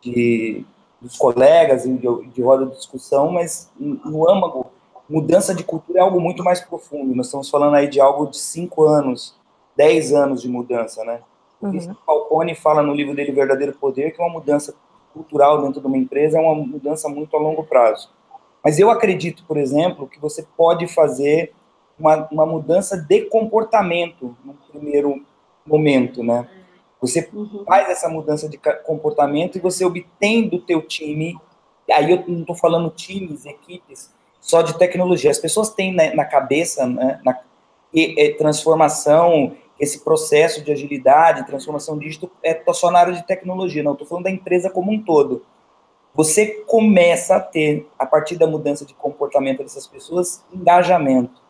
de 0.00 0.66
dos 1.00 1.16
colegas 1.16 1.84
e 1.84 1.92
de, 1.92 2.26
de 2.28 2.42
roda 2.42 2.66
de 2.66 2.72
discussão, 2.72 3.30
mas 3.30 3.70
no 3.78 4.28
âmago, 4.28 4.66
mudança 5.08 5.54
de 5.54 5.62
cultura 5.64 5.98
é 5.98 6.02
algo 6.02 6.20
muito 6.20 6.42
mais 6.42 6.60
profundo. 6.60 7.14
Nós 7.14 7.26
estamos 7.26 7.48
falando 7.48 7.74
aí 7.74 7.88
de 7.88 8.00
algo 8.00 8.26
de 8.26 8.38
cinco 8.38 8.84
anos, 8.84 9.34
dez 9.76 10.12
anos 10.12 10.42
de 10.42 10.48
mudança, 10.48 11.04
né? 11.04 11.20
Uhum. 11.60 11.76
O 11.76 11.94
Falcone 12.04 12.54
fala 12.54 12.82
no 12.82 12.94
livro 12.94 13.14
dele 13.14 13.32
Verdadeiro 13.32 13.72
Poder 13.72 14.12
que 14.12 14.20
uma 14.20 14.28
mudança 14.28 14.74
cultural 15.12 15.62
dentro 15.62 15.80
de 15.80 15.86
uma 15.86 15.96
empresa 15.96 16.38
é 16.38 16.40
uma 16.40 16.54
mudança 16.54 17.08
muito 17.08 17.34
a 17.36 17.40
longo 17.40 17.64
prazo. 17.64 18.10
Mas 18.62 18.78
eu 18.78 18.90
acredito, 18.90 19.44
por 19.46 19.56
exemplo, 19.56 20.06
que 20.06 20.20
você 20.20 20.46
pode 20.56 20.86
fazer 20.86 21.54
uma, 21.98 22.28
uma 22.30 22.44
mudança 22.44 22.96
de 22.96 23.22
comportamento 23.22 24.36
no 24.44 24.54
primeiro 24.70 25.24
momento, 25.66 26.22
né? 26.22 26.48
Você 27.00 27.28
uhum. 27.32 27.64
faz 27.66 27.88
essa 27.88 28.08
mudança 28.08 28.48
de 28.48 28.58
comportamento 28.84 29.56
e 29.56 29.60
você 29.60 29.84
obtém 29.84 30.48
do 30.48 30.60
teu 30.60 30.82
time, 30.82 31.38
aí 31.90 32.10
eu 32.10 32.24
não 32.26 32.40
estou 32.40 32.56
falando 32.56 32.90
times, 32.90 33.46
equipes, 33.46 34.12
só 34.40 34.62
de 34.62 34.78
tecnologia. 34.78 35.30
As 35.30 35.38
pessoas 35.38 35.70
têm 35.70 35.94
na, 35.94 36.14
na 36.14 36.24
cabeça 36.24 36.86
né, 36.86 37.20
na, 37.24 37.38
e, 37.92 38.20
e, 38.20 38.34
transformação, 38.34 39.56
esse 39.78 40.00
processo 40.00 40.62
de 40.62 40.72
agilidade, 40.72 41.46
transformação 41.46 41.98
digital, 41.98 42.30
é 42.42 42.62
só 42.72 42.90
na 42.90 43.00
área 43.00 43.12
de 43.12 43.26
tecnologia. 43.26 43.82
Não, 43.82 43.92
estou 43.92 44.06
falando 44.06 44.24
da 44.24 44.30
empresa 44.30 44.70
como 44.70 44.92
um 44.92 45.02
todo. 45.02 45.44
Você 46.14 46.64
começa 46.66 47.36
a 47.36 47.40
ter, 47.40 47.86
a 47.98 48.06
partir 48.06 48.36
da 48.36 48.46
mudança 48.46 48.86
de 48.86 48.94
comportamento 48.94 49.62
dessas 49.62 49.86
pessoas, 49.86 50.42
engajamento. 50.50 51.42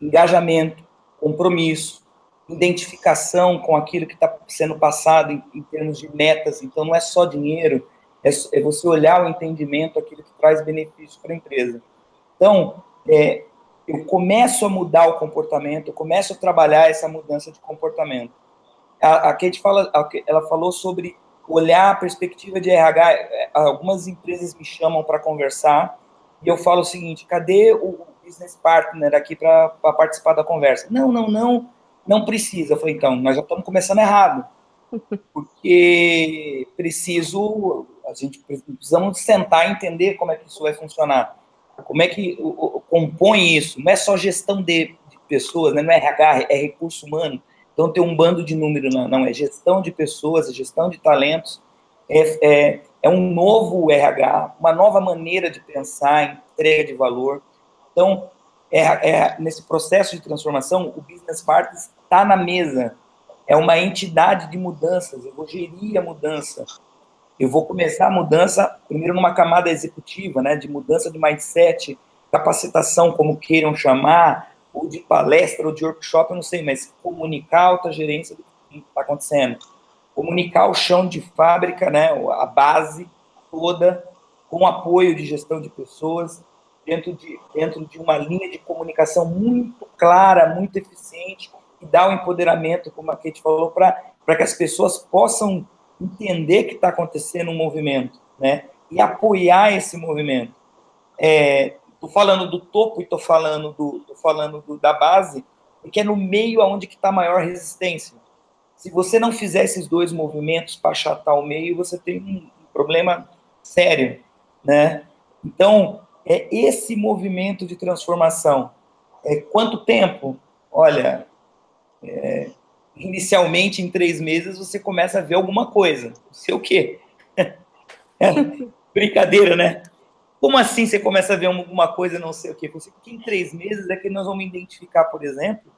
Engajamento, 0.00 0.84
compromisso, 1.18 2.02
identificação 2.48 3.58
com 3.58 3.74
aquilo 3.74 4.06
que 4.06 4.14
está 4.14 4.36
sendo 4.46 4.78
passado 4.78 5.32
em, 5.32 5.42
em, 5.54 5.62
termos 5.62 5.98
de 5.98 6.14
metas. 6.14 6.62
Então, 6.62 6.84
não 6.84 6.94
é 6.94 7.00
só 7.00 7.24
dinheiro, 7.24 7.88
é, 8.24 8.30
é 8.52 8.60
você 8.60 8.86
olhar 8.88 9.24
o 9.24 9.28
entendimento, 9.28 9.98
aquilo 9.98 10.22
que 10.22 10.32
traz 10.38 10.64
benefício 10.64 11.20
para 11.20 11.32
a 11.32 11.36
empresa. 11.36 11.82
Então, 12.36 12.82
é, 13.08 13.44
eu 13.86 14.04
começo 14.04 14.64
a 14.64 14.68
mudar 14.68 15.08
o 15.08 15.18
comportamento, 15.18 15.88
eu 15.88 15.94
começo 15.94 16.32
a 16.32 16.36
trabalhar 16.36 16.88
essa 16.88 17.08
mudança 17.08 17.50
de 17.50 17.60
comportamento. 17.60 18.32
A, 19.00 19.30
a 19.30 19.32
Kate 19.32 19.60
fala, 19.60 19.90
ela 20.26 20.42
falou 20.48 20.70
sobre 20.70 21.16
olhar 21.48 21.90
a 21.90 21.94
perspectiva 21.94 22.60
de 22.60 22.70
RH. 22.70 23.12
É, 23.12 23.50
algumas 23.52 24.06
empresas 24.06 24.54
me 24.54 24.64
chamam 24.64 25.02
para 25.02 25.18
conversar 25.18 25.98
e 26.42 26.48
eu 26.48 26.56
falo 26.56 26.80
o 26.80 26.84
seguinte: 26.84 27.26
cadê 27.26 27.72
o 27.72 28.06
business 28.24 28.56
partner 28.56 29.14
aqui 29.14 29.34
para 29.34 29.68
participar 29.68 30.34
da 30.34 30.44
conversa? 30.44 30.86
Não, 30.90 31.10
não, 31.10 31.28
não, 31.28 31.70
não 32.06 32.24
precisa. 32.24 32.74
Eu 32.74 32.78
falei, 32.78 32.94
então, 32.94 33.16
nós 33.16 33.36
já 33.36 33.42
estamos 33.42 33.64
começando 33.64 33.98
errado. 33.98 34.46
Porque 35.32 36.68
preciso, 36.76 37.86
a 38.06 38.14
gente 38.14 38.38
precisamos 38.40 39.18
sentar 39.18 39.68
e 39.68 39.72
entender 39.72 40.14
como 40.14 40.32
é 40.32 40.36
que 40.36 40.48
isso 40.48 40.62
vai 40.62 40.72
funcionar. 40.72 41.36
Como 41.84 42.02
é 42.02 42.08
que 42.08 42.36
compõe 42.90 43.56
isso? 43.56 43.80
Não 43.80 43.90
é 43.90 43.96
só 43.96 44.16
gestão 44.16 44.62
de, 44.62 44.94
de 45.08 45.18
pessoas, 45.28 45.74
né? 45.74 45.82
não 45.82 45.92
é 45.92 45.96
RH, 45.96 46.46
é 46.48 46.56
recurso 46.56 47.06
humano. 47.06 47.42
Então 47.72 47.90
tem 47.90 48.02
um 48.02 48.14
bando 48.14 48.44
de 48.44 48.54
número, 48.54 48.90
não, 48.90 49.08
não 49.08 49.26
é 49.26 49.32
gestão 49.32 49.80
de 49.80 49.90
pessoas, 49.90 50.48
é 50.48 50.52
gestão 50.52 50.90
de 50.90 50.98
talentos, 50.98 51.62
é, 52.08 52.46
é, 52.46 52.80
é 53.02 53.08
um 53.08 53.32
novo 53.32 53.90
RH, 53.90 54.56
uma 54.60 54.72
nova 54.72 55.00
maneira 55.00 55.50
de 55.50 55.60
pensar, 55.60 56.42
entrega 56.52 56.84
de 56.84 56.94
valor. 56.94 57.42
Então, 57.92 58.30
é, 58.70 58.80
é, 58.80 59.36
nesse 59.38 59.62
processo 59.62 60.14
de 60.14 60.22
transformação, 60.22 60.92
o 60.96 61.00
Business 61.00 61.42
Partners 61.42 61.90
está 62.04 62.24
na 62.24 62.36
mesa, 62.36 62.94
é 63.46 63.56
uma 63.56 63.78
entidade 63.78 64.50
de 64.50 64.58
mudanças, 64.58 65.24
eu 65.24 65.32
vou 65.34 65.46
gerir 65.46 65.98
a 65.98 66.02
mudança, 66.02 66.64
eu 67.42 67.48
vou 67.48 67.66
começar 67.66 68.06
a 68.06 68.10
mudança, 68.10 68.78
primeiro 68.86 69.14
numa 69.14 69.34
camada 69.34 69.68
executiva, 69.68 70.40
né, 70.40 70.54
de 70.54 70.68
mudança 70.68 71.10
de 71.10 71.18
mindset, 71.18 71.98
capacitação, 72.30 73.10
como 73.10 73.36
queiram 73.36 73.74
chamar, 73.74 74.52
ou 74.72 74.88
de 74.88 75.00
palestra, 75.00 75.66
ou 75.66 75.74
de 75.74 75.84
workshop, 75.84 76.30
eu 76.30 76.36
não 76.36 76.42
sei, 76.42 76.62
mas 76.62 76.94
comunicar 77.02 77.62
a 77.62 77.66
alta 77.66 77.90
gerência 77.90 78.36
do 78.36 78.44
que 78.70 78.78
está 78.78 79.00
acontecendo. 79.00 79.58
Comunicar 80.14 80.68
o 80.68 80.74
chão 80.74 81.08
de 81.08 81.20
fábrica, 81.20 81.90
né, 81.90 82.10
a 82.12 82.46
base 82.46 83.10
toda, 83.50 84.08
com 84.48 84.64
apoio 84.64 85.12
de 85.12 85.26
gestão 85.26 85.60
de 85.60 85.68
pessoas, 85.68 86.44
dentro 86.86 87.12
de, 87.12 87.40
dentro 87.52 87.84
de 87.84 87.98
uma 87.98 88.16
linha 88.18 88.48
de 88.52 88.58
comunicação 88.58 89.24
muito 89.24 89.84
clara, 89.96 90.54
muito 90.54 90.76
eficiente, 90.76 91.50
e 91.80 91.86
dar 91.86 92.08
o 92.08 92.12
empoderamento, 92.12 92.92
como 92.92 93.10
a 93.10 93.16
Kate 93.16 93.42
falou, 93.42 93.72
para 93.72 94.36
que 94.36 94.44
as 94.44 94.54
pessoas 94.54 94.96
possam 94.96 95.66
entender 96.02 96.64
que 96.64 96.74
está 96.74 96.88
acontecendo 96.88 97.50
um 97.50 97.56
movimento, 97.56 98.20
né? 98.38 98.64
E 98.90 99.00
apoiar 99.00 99.72
esse 99.72 99.96
movimento. 99.96 100.54
É, 101.18 101.76
falando 102.12 102.50
do 102.50 102.60
topo 102.60 103.00
e 103.00 103.04
estou 103.04 103.18
falando, 103.18 103.72
do, 103.72 104.00
tô 104.00 104.14
falando 104.14 104.62
do, 104.66 104.78
da 104.78 104.92
base, 104.92 105.44
porque 105.80 106.00
é 106.00 106.04
no 106.04 106.16
meio 106.16 106.60
aonde 106.60 106.86
que 106.86 106.94
está 106.94 107.12
maior 107.12 107.42
resistência. 107.42 108.16
Se 108.76 108.90
você 108.90 109.18
não 109.18 109.30
fizer 109.30 109.64
esses 109.64 109.86
dois 109.86 110.12
movimentos 110.12 110.76
para 110.76 110.90
achatar 110.90 111.38
o 111.38 111.46
meio, 111.46 111.76
você 111.76 111.98
tem 111.98 112.18
um 112.18 112.48
problema 112.72 113.28
sério, 113.62 114.20
né? 114.64 115.04
Então, 115.44 116.00
é 116.26 116.48
esse 116.54 116.96
movimento 116.96 117.66
de 117.66 117.76
transformação. 117.76 118.70
É, 119.24 119.36
quanto 119.36 119.84
tempo? 119.84 120.36
Olha, 120.70 121.26
é, 122.02 122.50
inicialmente 122.96 123.82
em 123.82 123.90
três 123.90 124.20
meses 124.20 124.58
você 124.58 124.78
começa 124.78 125.18
a 125.18 125.22
ver 125.22 125.34
alguma 125.34 125.70
coisa. 125.70 126.08
Não 126.08 126.32
sei 126.32 126.54
o 126.54 126.60
quê. 126.60 126.98
É, 128.20 128.30
brincadeira, 128.94 129.56
né? 129.56 129.82
Como 130.40 130.56
assim 130.56 130.86
você 130.86 130.96
começa 130.96 131.32
a 131.32 131.36
ver 131.36 131.46
alguma 131.46 131.92
coisa, 131.92 132.20
não 132.20 132.32
sei 132.32 132.52
o 132.52 132.54
quê? 132.54 132.68
Porque 132.68 133.10
em 133.10 133.18
três 133.18 133.52
meses 133.52 133.90
é 133.90 133.96
que 133.96 134.08
nós 134.08 134.26
vamos 134.26 134.44
identificar, 134.44 135.06
por 135.06 135.24
exemplo, 135.24 135.72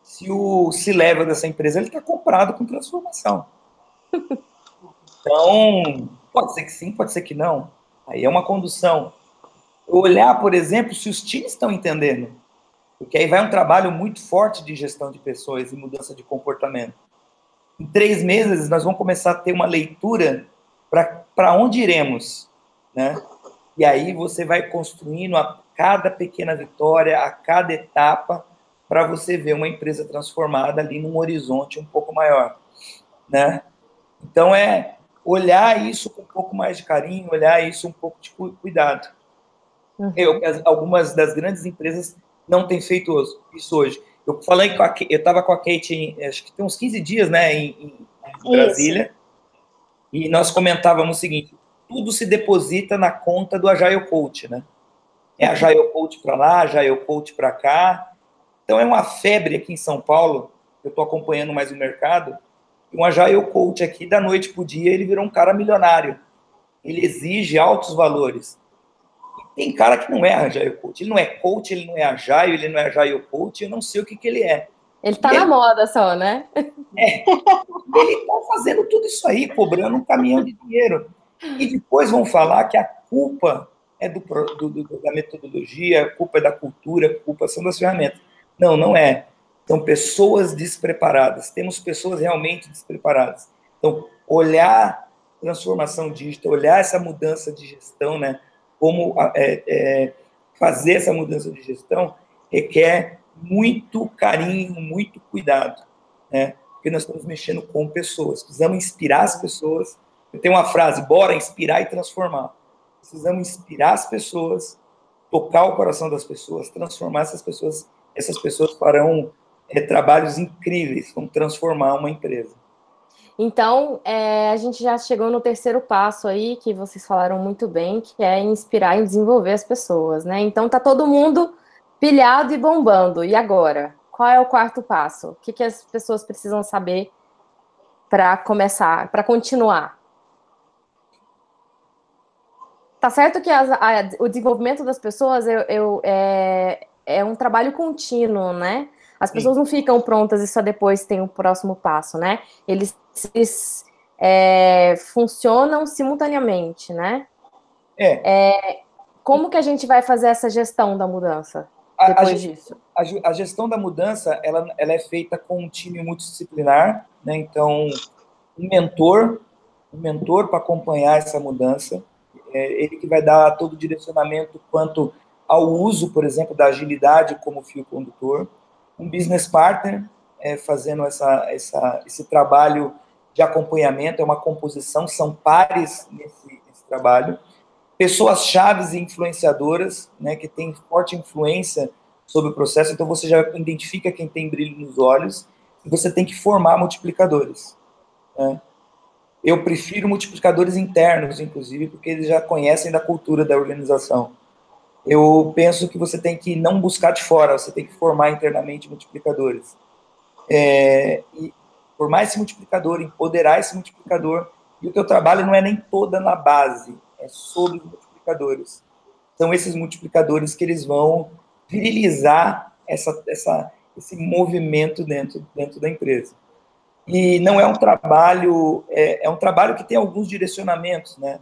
se 0.00 0.30
o 0.30 0.70
se 0.70 0.92
leva 0.92 1.24
dessa 1.24 1.48
empresa 1.48 1.80
ele 1.80 1.88
está 1.88 2.00
comprado 2.00 2.54
com 2.54 2.64
transformação. 2.64 3.44
Então, 5.20 6.08
pode 6.32 6.54
ser 6.54 6.62
que 6.64 6.72
sim, 6.72 6.92
pode 6.92 7.12
ser 7.12 7.20
que 7.20 7.34
não. 7.34 7.70
Aí 8.06 8.24
é 8.24 8.28
uma 8.28 8.42
condução. 8.42 9.12
Olhar, 9.86 10.40
por 10.40 10.54
exemplo, 10.54 10.94
se 10.94 11.10
os 11.10 11.22
times 11.22 11.52
estão 11.52 11.70
entendendo. 11.70 12.32
Porque 13.00 13.16
aí 13.16 13.26
vai 13.26 13.42
um 13.42 13.48
trabalho 13.48 13.90
muito 13.90 14.20
forte 14.20 14.62
de 14.62 14.76
gestão 14.76 15.10
de 15.10 15.18
pessoas 15.18 15.72
e 15.72 15.76
mudança 15.76 16.14
de 16.14 16.22
comportamento. 16.22 16.92
Em 17.80 17.86
três 17.86 18.22
meses, 18.22 18.68
nós 18.68 18.84
vamos 18.84 18.98
começar 18.98 19.30
a 19.30 19.34
ter 19.34 19.52
uma 19.52 19.64
leitura 19.64 20.46
para 21.34 21.54
onde 21.56 21.80
iremos, 21.80 22.50
né? 22.94 23.16
E 23.78 23.86
aí 23.86 24.12
você 24.12 24.44
vai 24.44 24.68
construindo 24.68 25.34
a 25.38 25.62
cada 25.74 26.10
pequena 26.10 26.54
vitória, 26.54 27.18
a 27.18 27.30
cada 27.30 27.72
etapa, 27.72 28.44
para 28.86 29.06
você 29.06 29.38
ver 29.38 29.54
uma 29.54 29.66
empresa 29.66 30.04
transformada 30.04 30.82
ali 30.82 31.00
num 31.00 31.16
horizonte 31.16 31.80
um 31.80 31.84
pouco 31.86 32.12
maior, 32.12 32.58
né? 33.26 33.62
Então 34.22 34.54
é 34.54 34.98
olhar 35.24 35.86
isso 35.86 36.10
com 36.10 36.20
um 36.20 36.26
pouco 36.26 36.54
mais 36.54 36.76
de 36.76 36.84
carinho, 36.84 37.30
olhar 37.32 37.66
isso 37.66 37.88
um 37.88 37.92
pouco 37.92 38.18
de 38.20 38.30
cuidado. 38.30 39.08
Uhum. 39.98 40.12
Eu, 40.14 40.40
algumas 40.66 41.14
das 41.14 41.32
grandes 41.32 41.64
empresas 41.64 42.14
não 42.48 42.66
tem 42.66 42.80
feito 42.80 43.14
isso 43.54 43.76
hoje. 43.76 44.02
Eu 44.26 44.40
falei 44.42 44.76
com 44.76 44.82
a, 44.82 44.94
eu 45.08 45.18
estava 45.18 45.42
com 45.42 45.52
a 45.52 45.56
Kate, 45.56 46.16
acho 46.22 46.44
que 46.44 46.52
tem 46.52 46.64
uns 46.64 46.76
15 46.76 47.00
dias, 47.00 47.30
né, 47.30 47.54
em, 47.54 47.96
em 48.44 48.50
Brasília, 48.50 49.12
e 50.12 50.28
nós 50.28 50.50
comentávamos 50.50 51.16
o 51.16 51.20
seguinte: 51.20 51.54
tudo 51.88 52.12
se 52.12 52.26
deposita 52.26 52.98
na 52.98 53.10
conta 53.10 53.58
do 53.58 53.68
Agile 53.68 54.06
Coach, 54.06 54.50
né? 54.50 54.62
É 55.38 55.46
Agile 55.46 55.88
Coach 55.92 56.18
para 56.20 56.36
lá, 56.36 56.60
Agile 56.60 56.96
Coach 56.98 57.34
para 57.34 57.50
cá. 57.50 58.12
Então 58.64 58.78
é 58.78 58.84
uma 58.84 59.02
febre 59.02 59.56
aqui 59.56 59.72
em 59.72 59.76
São 59.76 60.00
Paulo, 60.00 60.52
eu 60.84 60.90
estou 60.90 61.02
acompanhando 61.02 61.52
mais 61.52 61.72
o 61.72 61.76
mercado, 61.76 62.36
um 62.92 63.04
Agile 63.04 63.46
Coach 63.46 63.82
aqui, 63.82 64.06
da 64.06 64.20
noite 64.20 64.50
para 64.50 64.62
o 64.62 64.64
dia, 64.64 64.92
ele 64.92 65.04
virou 65.04 65.24
um 65.24 65.30
cara 65.30 65.54
milionário. 65.54 66.18
Ele 66.84 67.04
exige 67.04 67.58
altos 67.58 67.94
valores. 67.94 68.58
Tem 69.60 69.74
cara 69.74 69.98
que 69.98 70.10
não 70.10 70.24
é 70.24 70.32
Agile 70.32 70.70
Coach. 70.70 71.02
Ele 71.02 71.10
não 71.10 71.18
é 71.18 71.26
coach, 71.26 71.70
ele 71.70 71.84
não 71.84 71.94
é 71.94 72.02
Agile, 72.02 72.54
ele 72.54 72.70
não 72.70 72.80
é 72.80 72.86
Agile 72.86 73.20
Coach, 73.30 73.62
eu 73.62 73.68
não 73.68 73.82
sei 73.82 74.00
o 74.00 74.06
que, 74.06 74.16
que 74.16 74.26
ele 74.26 74.42
é. 74.42 74.68
Ele 75.02 75.16
está 75.16 75.30
na 75.34 75.44
moda 75.44 75.86
só, 75.86 76.16
né? 76.16 76.46
É. 76.96 77.22
Ele 77.28 78.12
está 78.12 78.32
fazendo 78.48 78.88
tudo 78.88 79.06
isso 79.06 79.28
aí, 79.28 79.48
cobrando 79.48 79.98
um 79.98 80.02
caminhão 80.02 80.42
de 80.42 80.54
dinheiro. 80.54 81.10
E 81.58 81.66
depois 81.66 82.10
vão 82.10 82.24
falar 82.24 82.64
que 82.68 82.78
a 82.78 82.84
culpa 82.84 83.68
é 84.00 84.08
do, 84.08 84.20
do, 84.56 84.70
do, 84.70 85.02
da 85.02 85.12
metodologia, 85.12 86.04
a 86.04 86.10
culpa 86.10 86.38
é 86.38 86.40
da 86.40 86.52
cultura, 86.52 87.08
a 87.08 87.14
culpa 87.20 87.46
são 87.46 87.62
das 87.62 87.78
ferramentas. 87.78 88.18
Não, 88.58 88.78
não 88.78 88.96
é. 88.96 89.26
São 89.66 89.82
pessoas 89.84 90.54
despreparadas. 90.54 91.50
Temos 91.50 91.78
pessoas 91.78 92.18
realmente 92.18 92.66
despreparadas. 92.70 93.50
Então, 93.78 94.08
olhar 94.26 95.06
transformação 95.38 96.10
digital, 96.10 96.52
olhar 96.52 96.80
essa 96.80 96.98
mudança 96.98 97.52
de 97.52 97.66
gestão, 97.66 98.18
né? 98.18 98.40
Como 98.80 99.14
é, 99.36 99.62
é, 99.68 100.12
fazer 100.58 100.94
essa 100.94 101.12
mudança 101.12 101.52
de 101.52 101.62
gestão 101.62 102.14
requer 102.50 103.20
muito 103.40 104.08
carinho, 104.16 104.74
muito 104.74 105.20
cuidado, 105.30 105.82
né? 106.30 106.54
Porque 106.72 106.90
nós 106.90 107.02
estamos 107.02 107.24
mexendo 107.24 107.62
com 107.62 107.86
pessoas, 107.86 108.42
precisamos 108.42 108.78
inspirar 108.78 109.22
as 109.22 109.40
pessoas. 109.40 109.98
Eu 110.32 110.40
tenho 110.40 110.54
uma 110.54 110.64
frase: 110.64 111.06
bora 111.06 111.34
inspirar 111.34 111.82
e 111.82 111.86
transformar. 111.86 112.54
Precisamos 113.00 113.48
inspirar 113.48 113.92
as 113.92 114.08
pessoas, 114.08 114.78
tocar 115.30 115.64
o 115.64 115.76
coração 115.76 116.10
das 116.10 116.24
pessoas, 116.24 116.68
transformar 116.70 117.22
essas 117.22 117.42
pessoas. 117.42 117.88
Essas 118.14 118.38
pessoas 118.38 118.72
farão 118.72 119.30
é, 119.68 119.80
trabalhos 119.80 120.36
incríveis, 120.36 121.12
vão 121.14 121.28
transformar 121.28 121.94
uma 121.94 122.10
empresa. 122.10 122.59
Então, 123.42 124.02
é, 124.04 124.50
a 124.50 124.56
gente 124.58 124.82
já 124.82 124.98
chegou 124.98 125.30
no 125.30 125.40
terceiro 125.40 125.80
passo 125.80 126.28
aí, 126.28 126.56
que 126.56 126.74
vocês 126.74 127.06
falaram 127.06 127.38
muito 127.38 127.66
bem, 127.66 128.02
que 128.02 128.22
é 128.22 128.38
inspirar 128.38 128.98
e 128.98 129.02
desenvolver 129.02 129.52
as 129.52 129.64
pessoas, 129.64 130.26
né? 130.26 130.40
Então, 130.40 130.68
tá 130.68 130.78
todo 130.78 131.06
mundo 131.06 131.54
pilhado 131.98 132.52
e 132.52 132.58
bombando. 132.58 133.24
E 133.24 133.34
agora? 133.34 133.94
Qual 134.12 134.28
é 134.28 134.38
o 134.38 134.44
quarto 134.44 134.82
passo? 134.82 135.28
O 135.28 135.34
que, 135.36 135.54
que 135.54 135.64
as 135.64 135.82
pessoas 135.84 136.22
precisam 136.22 136.62
saber 136.62 137.10
para 138.10 138.36
começar, 138.36 139.08
para 139.08 139.24
continuar? 139.24 139.98
Tá 143.00 143.08
certo 143.08 143.40
que 143.40 143.48
as, 143.48 143.70
a, 143.70 144.10
o 144.18 144.28
desenvolvimento 144.28 144.84
das 144.84 144.98
pessoas 144.98 145.46
eu, 145.46 145.60
eu, 145.60 146.00
é, 146.04 146.86
é 147.06 147.24
um 147.24 147.34
trabalho 147.34 147.72
contínuo, 147.72 148.52
né? 148.52 148.90
As 149.20 149.30
pessoas 149.30 149.54
Sim. 149.54 149.60
não 149.60 149.66
ficam 149.66 150.00
prontas 150.00 150.40
e 150.40 150.46
só 150.46 150.62
depois 150.62 151.04
tem 151.04 151.20
o 151.20 151.28
próximo 151.28 151.76
passo, 151.76 152.16
né? 152.16 152.40
Eles, 152.66 152.96
eles 153.34 153.84
é, 154.18 154.94
funcionam 155.12 155.86
simultaneamente, 155.86 156.94
né? 156.94 157.26
É. 157.98 158.20
é. 158.24 158.80
Como 159.22 159.50
que 159.50 159.58
a 159.58 159.62
gente 159.62 159.86
vai 159.86 160.00
fazer 160.00 160.28
essa 160.28 160.48
gestão 160.48 160.96
da 160.96 161.06
mudança? 161.06 161.68
depois 162.08 162.28
a, 162.28 162.32
a, 162.32 162.34
disso? 162.34 162.76
A, 162.96 163.28
a, 163.28 163.32
gestão 163.34 163.68
da 163.68 163.76
mudança, 163.76 164.40
ela, 164.42 164.66
ela 164.78 164.92
é 164.94 164.98
feita 164.98 165.36
com 165.36 165.64
um 165.64 165.68
time 165.68 166.02
multidisciplinar, 166.02 167.06
né? 167.22 167.36
Então, 167.36 167.86
um 168.58 168.68
mentor, 168.68 169.40
um 169.92 169.98
mentor 169.98 170.48
para 170.48 170.58
acompanhar 170.58 171.18
essa 171.18 171.38
mudança, 171.38 172.02
é 172.52 172.82
ele 172.82 172.96
que 172.96 173.06
vai 173.06 173.22
dar 173.22 173.50
todo 173.52 173.74
o 173.74 173.76
direcionamento 173.76 174.58
quanto 174.70 175.12
ao 175.46 175.68
uso, 175.68 176.10
por 176.10 176.24
exemplo, 176.24 176.56
da 176.56 176.66
agilidade 176.66 177.38
como 177.44 177.62
fio 177.62 177.84
condutor, 177.84 178.48
um 179.00 179.08
business 179.08 179.48
partner 179.48 180.04
é, 180.38 180.56
fazendo 180.56 181.04
essa, 181.04 181.46
essa, 181.50 182.02
esse 182.06 182.24
trabalho 182.24 182.94
de 183.32 183.42
acompanhamento, 183.42 184.20
é 184.20 184.24
uma 184.24 184.40
composição, 184.40 185.08
são 185.08 185.34
pares 185.34 186.06
nesse, 186.10 186.46
nesse 186.46 186.84
trabalho, 186.88 187.38
pessoas 187.96 188.44
chaves 188.44 188.92
e 188.92 188.98
influenciadoras, 188.98 190.10
né, 190.18 190.36
que 190.36 190.48
têm 190.48 190.74
forte 190.88 191.16
influência 191.16 191.90
sobre 192.26 192.50
o 192.50 192.54
processo, 192.54 192.92
então 192.92 193.06
você 193.06 193.28
já 193.28 193.40
identifica 193.54 194.12
quem 194.12 194.28
tem 194.28 194.48
brilho 194.48 194.78
nos 194.78 194.98
olhos, 194.98 195.48
e 195.84 195.88
você 195.88 196.10
tem 196.10 196.24
que 196.24 196.34
formar 196.34 196.76
multiplicadores. 196.76 197.76
Né? 198.38 198.60
Eu 199.42 199.64
prefiro 199.64 200.08
multiplicadores 200.08 200.76
internos, 200.76 201.40
inclusive, 201.40 201.88
porque 201.88 202.10
eles 202.10 202.26
já 202.28 202.40
conhecem 202.40 202.92
da 202.92 203.00
cultura 203.00 203.44
da 203.44 203.56
organização. 203.56 204.32
Eu 205.06 205.52
penso 205.54 205.88
que 205.88 205.98
você 205.98 206.20
tem 206.20 206.36
que 206.36 206.54
não 206.54 206.80
buscar 206.80 207.12
de 207.12 207.22
fora, 207.22 207.58
você 207.58 207.72
tem 207.72 207.86
que 207.86 207.94
formar 207.94 208.30
internamente 208.30 208.88
multiplicadores. 208.88 209.76
É, 210.48 211.22
e 211.34 211.52
formar 211.96 212.22
esse 212.24 212.36
multiplicador, 212.36 213.00
empoderar 213.00 213.58
esse 213.58 213.74
multiplicador, 213.74 214.50
e 214.82 214.88
o 214.88 214.92
teu 214.92 215.06
trabalho 215.06 215.46
não 215.46 215.54
é 215.54 215.60
nem 215.60 215.76
toda 215.76 216.18
na 216.18 216.34
base, 216.34 216.94
é 217.18 217.28
sobre 217.28 217.78
os 217.78 217.84
multiplicadores. 217.84 218.82
São 219.36 219.54
esses 219.54 219.74
multiplicadores 219.74 220.54
que 220.54 220.64
eles 220.64 220.84
vão 220.84 221.30
virilizar 221.68 222.74
essa, 222.86 223.22
essa, 223.28 223.72
esse 223.96 224.16
movimento 224.16 225.04
dentro, 225.04 225.46
dentro 225.54 225.80
da 225.80 225.88
empresa. 225.88 226.34
E 227.06 227.38
não 227.40 227.60
é 227.60 227.66
um 227.66 227.72
trabalho, 227.72 228.84
é, 228.90 229.26
é 229.26 229.30
um 229.30 229.36
trabalho 229.36 229.74
que 229.74 229.84
tem 229.84 229.96
alguns 229.96 230.28
direcionamentos, 230.28 231.16
né? 231.18 231.40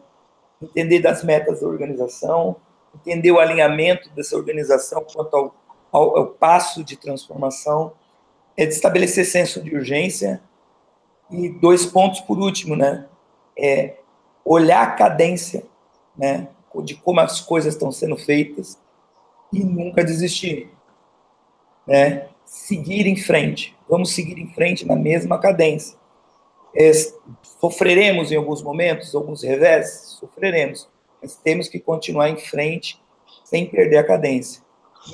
Entender 0.62 1.00
das 1.00 1.22
metas 1.22 1.60
da 1.60 1.68
organização, 1.68 2.56
entender 3.00 3.30
o 3.30 3.38
alinhamento 3.38 4.10
dessa 4.10 4.36
organização 4.36 5.04
quanto 5.04 5.34
ao, 5.34 5.54
ao, 5.90 6.18
ao 6.18 6.26
passo 6.26 6.84
de 6.84 6.96
transformação, 6.96 7.92
é 8.56 8.66
de 8.66 8.74
estabelecer 8.74 9.24
senso 9.24 9.62
de 9.62 9.74
urgência, 9.74 10.42
e 11.30 11.48
dois 11.48 11.86
pontos 11.86 12.20
por 12.20 12.38
último, 12.38 12.74
né? 12.74 13.06
É 13.56 13.96
olhar 14.44 14.82
a 14.82 14.92
cadência, 14.92 15.64
né, 16.16 16.48
de 16.82 16.94
como 16.94 17.20
as 17.20 17.40
coisas 17.40 17.74
estão 17.74 17.92
sendo 17.92 18.16
feitas 18.16 18.78
e 19.52 19.62
nunca 19.62 20.02
desistir, 20.02 20.70
né? 21.86 22.28
Seguir 22.44 23.06
em 23.06 23.16
frente. 23.16 23.76
Vamos 23.88 24.14
seguir 24.14 24.38
em 24.38 24.52
frente 24.54 24.86
na 24.86 24.96
mesma 24.96 25.38
cadência. 25.38 25.98
É, 26.74 26.92
sofreremos 27.60 28.32
em 28.32 28.36
alguns 28.36 28.62
momentos, 28.62 29.14
alguns 29.14 29.42
revés, 29.42 30.16
sofreremos, 30.18 30.88
mas 31.20 31.36
temos 31.36 31.68
que 31.68 31.78
continuar 31.78 32.28
em 32.28 32.36
frente 32.36 33.00
sem 33.44 33.66
perder 33.66 33.98
a 33.98 34.06
cadência 34.06 34.62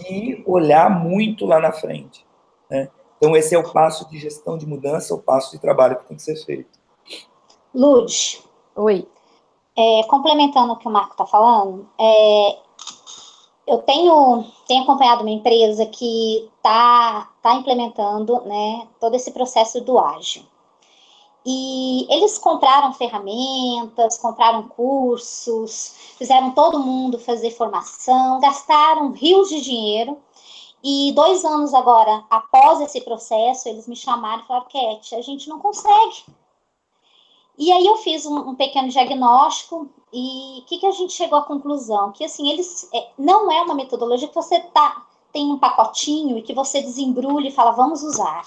e 0.09 0.43
olhar 0.47 0.91
muito 0.91 1.47
lá 1.47 1.61
na 1.61 1.73
frente. 1.73 2.27
Né? 2.71 2.89
Então, 3.17 3.37
esse 3.37 3.55
é 3.55 3.59
o 3.59 3.73
passo 3.73 4.09
de 4.11 4.19
gestão 4.19 4.59
de 4.59 4.67
mudança, 4.67 5.15
o 5.15 5.23
passo 5.23 5.53
de 5.53 5.59
trabalho 5.59 5.97
que 5.97 6.07
tem 6.07 6.17
que 6.17 6.23
ser 6.23 6.37
feito. 6.45 6.79
Lud. 7.75 8.43
Oi. 8.77 9.07
É, 9.77 10.03
complementando 10.05 10.73
o 10.73 10.77
que 10.77 10.87
o 10.87 10.91
Marco 10.91 11.13
está 11.13 11.27
falando, 11.27 11.89
é, 11.99 12.59
eu 13.67 13.79
tenho, 13.79 14.45
tenho 14.69 14.83
acompanhado 14.83 15.23
uma 15.23 15.31
empresa 15.31 15.87
que 15.87 16.49
está 16.57 17.31
tá 17.43 17.55
implementando 17.55 18.41
né, 18.43 18.87
todo 19.01 19.17
esse 19.17 19.33
processo 19.33 19.81
do 19.81 19.99
ágil. 19.99 20.43
E 21.47 22.07
eles 22.11 22.39
compraram 22.39 22.93
ferramentas, 22.95 24.17
compraram 24.17 24.69
cursos, 24.69 25.95
fizeram 26.17 26.53
todo 26.53 26.79
mundo 26.79 27.19
fazer 27.19 27.51
formação, 27.51 28.41
gastaram 28.41 29.13
rios 29.13 29.49
de 29.49 29.61
dinheiro. 29.61 30.19
E 30.83 31.13
dois 31.13 31.45
anos 31.45 31.75
agora, 31.75 32.25
após 32.31 32.81
esse 32.81 33.01
processo, 33.03 33.69
eles 33.69 33.87
me 33.87 33.97
chamaram 33.97 34.43
e 34.43 34.47
falaram: 34.47 34.67
Cat, 34.69 35.15
a 35.15 35.21
gente 35.21 35.49
não 35.49 35.59
consegue 35.59 36.25
e 37.57 37.71
aí 37.71 37.87
eu 37.87 37.97
fiz 37.97 38.27
um, 38.27 38.37
um 38.51 38.55
pequeno 38.55 38.89
diagnóstico 38.89 39.89
e 40.13 40.61
o 40.61 40.65
que, 40.65 40.79
que 40.79 40.87
a 40.87 40.91
gente 40.91 41.13
chegou 41.13 41.39
à 41.39 41.45
conclusão? 41.45 42.11
Que 42.13 42.25
assim, 42.25 42.51
eles 42.51 42.89
é, 42.93 43.11
não 43.17 43.51
é 43.51 43.63
uma 43.63 43.75
metodologia 43.75 44.29
que 44.29 44.35
você 44.35 44.61
tá, 44.61 45.07
tem 45.33 45.53
um 45.53 45.59
pacotinho 45.59 46.37
e 46.37 46.43
que 46.43 46.53
você 46.53 46.81
desembrulha 46.81 47.49
e 47.49 47.53
fala, 47.53 47.71
vamos 47.71 48.03
usar. 48.03 48.47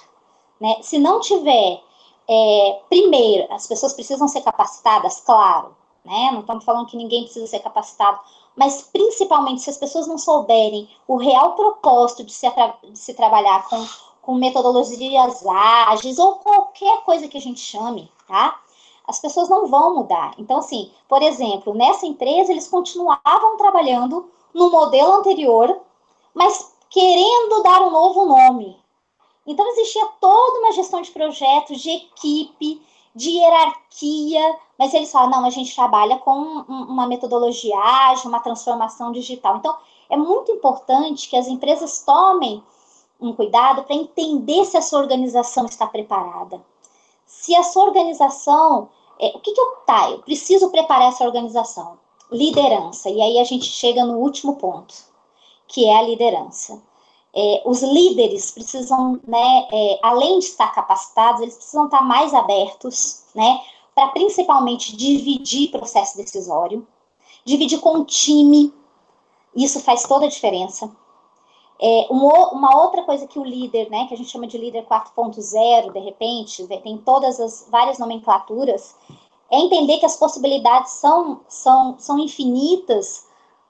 Né? 0.60 0.78
Se 0.82 0.98
não 0.98 1.22
tiver, 1.22 1.82
é, 2.30 2.82
primeiro, 2.90 3.52
as 3.54 3.68
pessoas 3.68 3.94
precisam 3.94 4.28
ser 4.28 4.42
capacitadas, 4.42 5.22
claro, 5.22 5.76
né? 6.04 6.30
Não 6.32 6.42
estamos 6.42 6.64
falando 6.64 6.88
que 6.88 6.98
ninguém 6.98 7.24
precisa 7.24 7.48
ser 7.48 7.60
capacitado, 7.60 8.20
mas 8.56 8.84
principalmente 8.92 9.62
se 9.62 9.70
as 9.70 9.78
pessoas 9.78 10.08
não 10.08 10.18
souberem 10.18 10.90
o 11.08 11.18
real 11.18 11.54
propósito 11.56 12.24
de 12.24 12.34
se, 12.34 12.48
de 12.92 12.98
se 12.98 13.14
trabalhar 13.14 13.68
com, 13.70 13.86
com 14.22 14.36
metodologias 14.36 15.46
ágeis 15.46 16.18
ou 16.20 16.36
qualquer 16.36 17.04
coisa 17.04 17.28
que 17.28 17.38
a 17.38 17.42
gente 17.42 17.60
chame, 17.60 18.12
tá? 18.28 18.60
as 19.08 19.20
pessoas 19.20 19.48
não 19.48 19.68
vão 19.68 19.96
mudar. 19.96 20.36
Então, 20.38 20.58
assim, 20.58 20.92
por 21.08 21.22
exemplo, 21.22 21.74
nessa 21.74 22.06
empresa 22.06 22.52
eles 22.52 22.68
continuavam 22.68 23.56
trabalhando 23.58 24.30
no 24.54 24.70
modelo 24.70 25.14
anterior, 25.14 25.80
mas 26.34 26.74
querendo 26.90 27.64
dar 27.64 27.82
um 27.84 27.90
novo 27.90 28.26
nome. 28.26 28.78
Então, 29.48 29.66
existia 29.70 30.06
toda 30.20 30.60
uma 30.60 30.74
gestão 30.74 31.02
de 31.02 31.10
projetos, 31.10 31.82
de 31.82 31.90
equipe, 31.90 32.82
de 33.16 33.32
hierarquia, 33.32 34.58
mas 34.78 34.94
eles 34.94 35.12
falam, 35.12 35.32
não, 35.32 35.46
a 35.46 35.50
gente 35.50 35.74
trabalha 35.74 36.18
com 36.18 36.32
uma 36.38 37.08
metodologia 37.08 37.80
ágil, 37.80 38.30
uma 38.30 38.42
transformação 38.42 39.12
digital. 39.12 39.58
Então, 39.58 39.76
é 40.10 40.18
muito 40.18 40.52
importante 40.52 41.30
que 41.30 41.36
as 41.36 41.48
empresas 41.48 42.04
tomem 42.04 42.62
um 43.20 43.34
cuidado 43.34 43.84
para 43.84 43.96
entender 43.96 44.66
se 44.66 44.78
a 44.78 44.82
sua 44.82 45.00
organização 45.00 45.66
está 45.66 45.88
preparada. 45.88 46.62
Se 47.26 47.56
a 47.56 47.64
sua 47.64 47.86
organização, 47.86 48.90
é, 49.20 49.28
o 49.36 49.40
que, 49.40 49.52
que 49.52 49.60
eu 49.60 49.78
tá? 49.86 50.12
Eu 50.12 50.20
preciso 50.20 50.70
preparar 50.70 51.10
essa 51.10 51.26
organização. 51.26 51.98
Liderança. 52.32 53.10
E 53.10 53.22
aí 53.22 53.40
a 53.40 53.44
gente 53.44 53.66
chega 53.66 54.06
no 54.06 54.18
último 54.18 54.58
ponto, 54.58 54.94
que 55.68 55.86
é 55.86 55.98
a 55.98 56.02
liderança. 56.02 56.82
É, 57.40 57.62
os 57.66 57.84
líderes 57.84 58.50
precisam, 58.50 59.20
né, 59.28 59.68
é, 59.72 60.00
além 60.02 60.40
de 60.40 60.46
estar 60.46 60.74
capacitados, 60.74 61.42
eles 61.42 61.54
precisam 61.54 61.86
estar 61.86 62.02
mais 62.02 62.34
abertos, 62.34 63.26
né, 63.36 63.62
para 63.94 64.08
principalmente 64.08 64.98
dividir 64.98 65.70
processo 65.70 66.18
decisório, 66.18 66.88
dividir 67.46 67.80
com 67.80 68.00
o 68.00 68.06
time, 68.06 68.74
isso 69.56 69.80
faz 69.82 70.02
toda 70.02 70.26
a 70.26 70.30
diferença. 70.30 70.92
É, 71.80 72.08
uma 72.10 72.76
outra 72.76 73.04
coisa 73.04 73.28
que 73.28 73.38
o 73.38 73.44
líder, 73.44 73.88
né, 73.92 74.08
que 74.08 74.16
a 74.16 74.18
gente 74.18 74.32
chama 74.32 74.48
de 74.48 74.58
líder 74.58 74.88
4.0, 74.88 75.94
de 75.94 76.00
repente, 76.00 76.66
tem 76.82 76.98
todas 76.98 77.40
as 77.40 77.68
várias 77.70 78.00
nomenclaturas, 78.00 78.96
é 79.52 79.60
entender 79.60 80.00
que 80.00 80.08
as 80.08 80.18
possibilidades 80.18 80.94
são, 80.94 81.42
são, 81.48 82.00
são 82.00 82.18
infinitas 82.18 83.27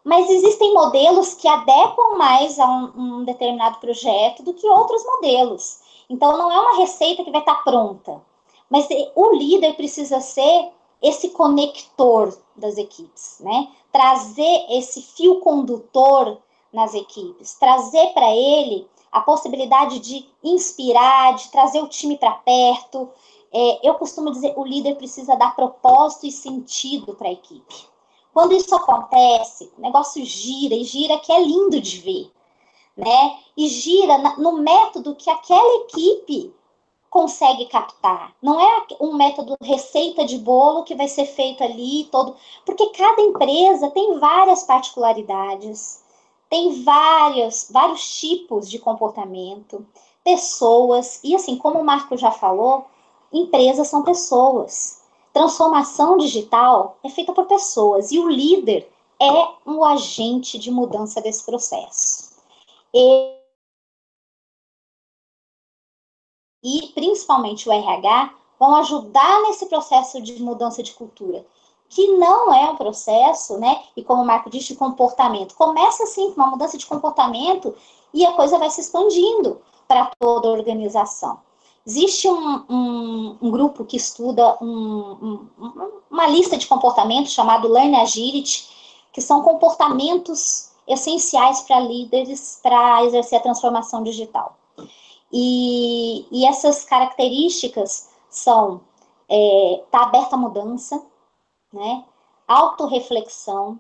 mas 0.08 0.30
existem 0.30 0.74
modelos 0.74 1.34
que 1.34 1.50
adequam 1.50 2.18
mais 2.18 2.58
a 2.58 2.66
um, 2.66 2.94
um, 2.96 3.24
determinado 3.26 3.78
projeto 3.80 4.42
do 4.42 4.54
que 4.54 4.66
outros 4.66 5.04
modelos. 5.04 5.80
Então, 6.10 6.38
não 6.38 6.50
é 6.50 6.58
uma 6.58 6.78
receita 6.78 7.26
que 7.26 7.30
vai 7.30 7.42
estar 7.42 7.56
pronta, 7.56 8.22
mas 8.70 8.88
o 9.14 9.34
líder 9.34 9.76
precisa 9.76 10.22
ser 10.22 10.72
esse 11.02 11.32
conector 11.32 12.34
das 12.56 12.78
equipes, 12.78 13.42
né? 13.42 13.68
Trazer 13.92 14.66
esse 14.70 15.02
fio 15.02 15.42
condutor 15.42 16.38
nas 16.72 16.94
equipes, 16.94 17.56
trazer 17.56 18.14
para 18.14 18.34
ele 18.34 18.88
a 19.12 19.20
possibilidade 19.20 20.00
de 20.00 20.26
inspirar, 20.42 21.36
de 21.36 21.50
trazer 21.50 21.82
o 21.82 21.90
time 21.90 22.18
para 22.18 22.32
perto. 22.32 23.10
É, 23.52 23.90
eu 23.90 23.96
costumo 23.96 24.32
dizer, 24.32 24.54
o 24.56 24.64
líder 24.64 24.96
precisa 24.96 25.36
dar 25.36 25.54
propósito 25.54 26.28
e 26.28 26.32
sentido 26.32 27.14
para 27.14 27.28
a 27.28 27.34
equipe. 27.34 27.97
Quando 28.38 28.54
isso 28.54 28.76
acontece, 28.76 29.74
o 29.76 29.82
negócio 29.82 30.24
gira 30.24 30.76
e 30.76 30.84
gira 30.84 31.18
que 31.18 31.32
é 31.32 31.42
lindo 31.42 31.82
de 31.82 31.98
ver, 31.98 32.32
né? 32.96 33.36
E 33.58 33.68
gira 33.68 34.16
no 34.38 34.60
método 34.60 35.16
que 35.16 35.28
aquela 35.28 35.78
equipe 35.86 36.54
consegue 37.10 37.66
captar. 37.66 38.36
Não 38.40 38.62
é 38.62 38.86
um 39.02 39.16
método 39.16 39.58
receita 39.60 40.24
de 40.24 40.38
bolo 40.38 40.84
que 40.84 40.94
vai 40.94 41.08
ser 41.08 41.26
feito 41.26 41.64
ali 41.64 42.04
todo, 42.12 42.36
porque 42.64 42.92
cada 42.92 43.20
empresa 43.24 43.90
tem 43.90 44.20
várias 44.20 44.62
particularidades, 44.62 46.04
tem 46.48 46.84
vários 46.84 47.68
vários 47.72 48.20
tipos 48.20 48.70
de 48.70 48.78
comportamento, 48.78 49.84
pessoas 50.24 51.20
e 51.24 51.34
assim 51.34 51.58
como 51.58 51.80
o 51.80 51.84
Marco 51.84 52.16
já 52.16 52.30
falou, 52.30 52.86
empresas 53.34 53.88
são 53.88 54.04
pessoas. 54.04 54.97
Transformação 55.38 56.18
digital 56.18 56.98
é 57.04 57.10
feita 57.10 57.32
por 57.32 57.46
pessoas 57.46 58.12
e 58.12 58.18
o 58.18 58.28
líder 58.28 58.92
é 59.22 59.70
um 59.70 59.84
agente 59.84 60.58
de 60.58 60.72
mudança 60.72 61.22
desse 61.22 61.46
processo. 61.46 62.32
E, 62.92 63.38
e 66.64 66.88
principalmente 66.96 67.70
o 67.70 67.72
RH 67.72 68.34
vão 68.60 68.78
ajudar 68.78 69.44
nesse 69.44 69.68
processo 69.68 70.20
de 70.24 70.42
mudança 70.42 70.82
de 70.82 70.96
cultura, 70.96 71.46
que 71.88 72.18
não 72.18 72.52
é 72.52 72.72
um 72.72 72.76
processo, 72.76 73.60
né? 73.60 73.84
E 73.96 74.04
como 74.04 74.24
o 74.24 74.26
Marco 74.26 74.50
disse, 74.50 74.70
de 74.70 74.76
comportamento. 74.76 75.54
Começa 75.54 76.06
assim 76.06 76.32
com 76.32 76.42
uma 76.42 76.50
mudança 76.50 76.80
de 76.80 76.86
comportamento 76.88 77.76
e 78.12 78.26
a 78.26 78.34
coisa 78.34 78.58
vai 78.58 78.72
se 78.72 78.82
expandindo 78.82 79.62
para 79.88 80.10
toda 80.20 80.48
a 80.48 80.52
organização. 80.52 81.46
Existe 81.88 82.28
um, 82.28 82.66
um, 82.70 83.38
um 83.42 83.50
grupo 83.50 83.86
que 83.86 83.96
estuda 83.96 84.62
um, 84.62 85.48
uma 86.12 86.28
lista 86.28 86.58
de 86.58 86.68
comportamentos 86.68 87.32
chamado 87.32 87.70
Learn 87.70 87.96
Agility, 87.96 88.68
que 89.14 89.22
são 89.22 89.42
comportamentos 89.42 90.72
essenciais 90.86 91.62
para 91.62 91.80
líderes 91.80 92.60
para 92.62 93.06
exercer 93.06 93.40
a 93.40 93.42
transformação 93.42 94.04
digital. 94.04 94.58
E, 95.32 96.26
e 96.30 96.46
essas 96.46 96.84
características 96.84 98.10
são 98.30 98.82
é, 99.30 99.82
tá 99.90 100.04
aberta 100.04 100.36
à 100.36 100.38
mudança, 100.38 101.02
né? 101.72 102.04
autorreflexão, 102.46 103.80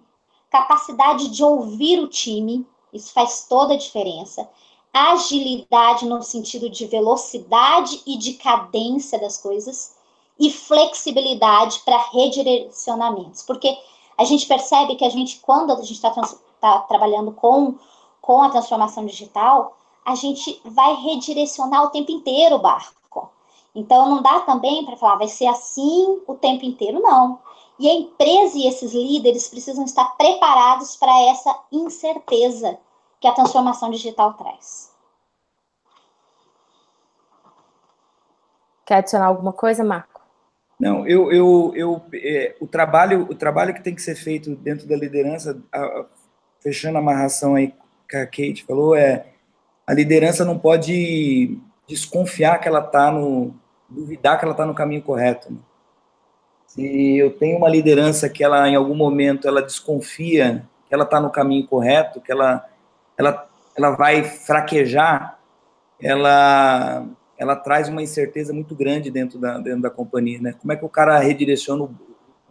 capacidade 0.50 1.28
de 1.28 1.43
ouvir 1.43 2.00
o 2.00 2.08
time, 2.08 2.65
isso 2.93 3.12
faz 3.12 3.46
toda 3.50 3.74
a 3.74 3.78
diferença 3.78 4.48
agilidade 4.93 6.06
no 6.06 6.21
sentido 6.23 6.69
de 6.69 6.86
velocidade 6.88 8.02
e 8.06 8.17
de 8.17 8.34
cadência 8.34 9.19
das 9.19 9.38
coisas, 9.38 9.95
e 10.39 10.52
flexibilidade 10.52 11.80
para 11.84 11.97
redirecionamentos. 12.12 13.43
Porque 13.43 13.76
a 14.17 14.23
gente 14.23 14.45
percebe 14.45 14.95
que 14.95 15.06
a 15.06 15.10
gente, 15.10 15.39
quando 15.39 15.71
a 15.71 15.76
gente 15.82 15.93
está 15.93 16.12
tá 16.60 16.80
trabalhando 16.80 17.32
com, 17.32 17.76
com 18.21 18.41
a 18.41 18.50
transformação 18.50 19.06
digital, 19.06 19.76
a 20.06 20.15
gente 20.15 20.62
vai 20.63 20.95
redirecionar 20.95 21.84
o 21.84 21.89
tempo 21.89 22.12
inteiro 22.12 22.56
o 22.56 22.60
barco. 22.60 22.97
Então, 23.76 24.10
não 24.10 24.21
dá 24.23 24.39
também 24.39 24.84
para 24.86 24.97
falar, 24.97 25.17
vai 25.17 25.28
ser 25.28 25.45
assim 25.45 26.19
o 26.26 26.34
tempo 26.34 26.65
inteiro, 26.65 27.00
não. 27.00 27.39
E 27.78 27.88
a 27.88 27.93
empresa 27.93 28.58
e 28.58 28.67
esses 28.67 28.91
líderes 28.91 29.47
precisam 29.47 29.86
estar 29.86 30.17
preparados 30.17 30.95
para 30.95 31.15
essa 31.23 31.56
incerteza 31.71 32.80
que 33.19 33.27
a 33.27 33.32
transformação 33.32 33.89
digital 33.89 34.34
traz. 34.34 34.91
Quer 38.86 38.95
adicionar 38.95 39.25
alguma 39.25 39.51
coisa, 39.51 39.84
Marco? 39.84 40.21
Não, 40.80 41.08
eu, 41.08 41.32
eu, 41.32 41.73
eu 41.75 42.01
é, 42.13 42.56
o 42.62 42.67
trabalho, 42.67 43.23
o 43.30 43.36
trabalho 43.36 43.73
que 43.73 43.82
tem 43.82 43.95
que 43.95 44.01
ser 44.01 44.15
feito 44.15 44.56
dentro 44.56 44.88
da 44.88 44.95
liderança, 44.95 45.62
a, 45.71 45.80
a, 45.80 46.06
fechando 46.62 46.97
a 46.97 47.01
amarração 47.01 47.56
aí 47.56 47.73
que 48.08 48.15
a 48.15 48.25
Kate 48.25 48.63
falou, 48.65 48.95
é 48.95 49.25
a 49.86 49.93
liderança 49.93 50.45
não 50.45 50.58
pode 50.58 51.58
desconfiar 51.88 52.60
que 52.60 52.67
ela 52.67 52.80
está 52.80 53.12
no, 53.12 53.56
duvidar 53.89 54.38
que 54.38 54.45
ela 54.45 54.53
está 54.53 54.65
no 54.65 54.75
caminho 54.75 55.01
correto. 55.01 55.51
Né? 55.51 55.60
Se 56.67 57.17
eu 57.17 57.32
tenho 57.38 57.58
uma 57.58 57.69
liderança 57.69 58.30
que 58.30 58.43
ela, 58.43 58.69
em 58.69 58.75
algum 58.75 58.95
momento, 58.95 59.47
ela 59.47 59.62
desconfia 59.62 60.67
que 60.88 60.93
ela 60.93 61.03
está 61.03 61.19
no 61.19 61.30
caminho 61.30 61.65
correto, 61.67 62.21
que 62.21 62.32
ela 62.32 62.65
ela, 63.17 63.49
ela 63.75 63.91
vai 63.91 64.23
fraquejar, 64.23 65.39
ela, 65.99 67.06
ela 67.38 67.56
traz 67.56 67.89
uma 67.89 68.01
incerteza 68.01 68.53
muito 68.53 68.75
grande 68.75 69.10
dentro 69.10 69.39
da, 69.39 69.58
dentro 69.58 69.82
da 69.82 69.89
companhia, 69.89 70.39
né? 70.39 70.53
Como 70.53 70.71
é 70.71 70.75
que 70.75 70.86
o 70.86 70.89
cara 70.89 71.17
redireciona 71.19 71.84
o, 71.84 71.95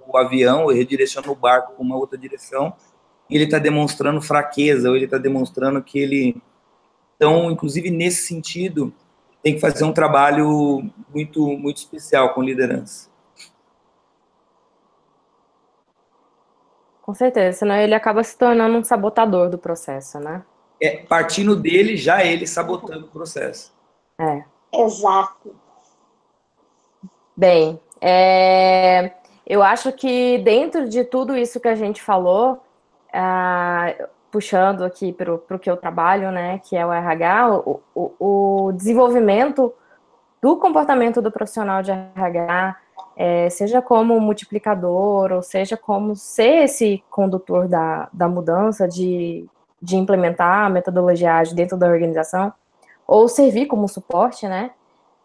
o 0.07 0.17
avião, 0.17 0.65
ou 0.65 0.73
redireciona 0.73 1.31
o 1.31 1.35
barco 1.35 1.73
para 1.73 1.83
uma 1.83 1.97
outra 1.97 2.19
direção, 2.19 2.75
e 3.31 3.37
ele 3.37 3.45
está 3.45 3.59
demonstrando 3.59 4.21
fraqueza, 4.21 4.89
ou 4.89 4.97
ele 4.97 5.05
está 5.05 5.19
demonstrando 5.19 5.83
que 5.83 5.99
ele... 5.99 6.43
Então, 7.17 7.51
inclusive, 7.51 7.91
nesse 7.91 8.27
sentido, 8.27 8.93
tem 9.43 9.55
que 9.55 9.61
fazer 9.61 9.85
um 9.85 9.93
trabalho 9.93 10.91
muito, 11.15 11.47
muito 11.57 11.79
especial 11.79 12.35
com 12.35 12.43
liderança. 12.43 13.09
Com 17.01 17.15
certeza, 17.15 17.59
senão 17.59 17.77
ele 17.77 17.95
acaba 17.95 18.25
se 18.25 18.37
tornando 18.37 18.77
um 18.77 18.83
sabotador 18.83 19.49
do 19.49 19.57
processo, 19.57 20.19
né? 20.19 20.43
É, 20.81 20.99
partindo 20.99 21.57
dele, 21.57 21.97
já 21.97 22.25
ele 22.25 22.47
sabotando 22.47 23.07
o 23.07 23.09
processo. 23.09 23.73
É. 24.19 24.45
Exato. 24.73 25.55
Bem, 27.37 27.81
é, 28.01 29.13
eu 29.47 29.63
acho 29.63 29.93
que 29.93 30.39
dentro 30.39 30.89
de 30.89 31.05
tudo 31.05 31.37
isso 31.37 31.61
que 31.61 31.69
a 31.69 31.75
gente 31.75 32.03
falou, 32.03 32.63
ah, 33.13 33.95
puxando 34.31 34.85
aqui 34.85 35.13
para 35.13 35.35
o 35.35 35.59
que 35.59 35.71
eu 35.71 35.77
trabalho, 35.77 36.31
né, 36.31 36.61
que 36.65 36.77
é 36.77 36.85
o 36.85 36.93
RH, 36.93 37.59
o, 37.59 37.81
o, 37.95 38.67
o 38.69 38.73
desenvolvimento 38.73 39.73
do 40.43 40.57
comportamento 40.57 41.23
do 41.23 41.31
profissional 41.31 41.83
de 41.83 41.91
RH, 41.91 42.77
é, 43.17 43.49
seja 43.49 43.81
como 43.81 44.21
multiplicador, 44.21 45.33
ou 45.33 45.43
seja 45.43 45.77
como 45.77 46.15
ser 46.15 46.65
esse 46.65 47.03
condutor 47.09 47.67
da, 47.67 48.09
da 48.13 48.29
mudança 48.29 48.87
de 48.87 49.47
de 49.81 49.97
implementar 49.97 50.67
a 50.67 50.71
metodologia 50.71 51.35
ágil 51.35 51.55
dentro 51.55 51.77
da 51.77 51.87
organização, 51.87 52.53
ou 53.07 53.29
servir 53.29 53.67
como 53.67 53.89
suporte, 53.89 54.49
né? 54.49 54.71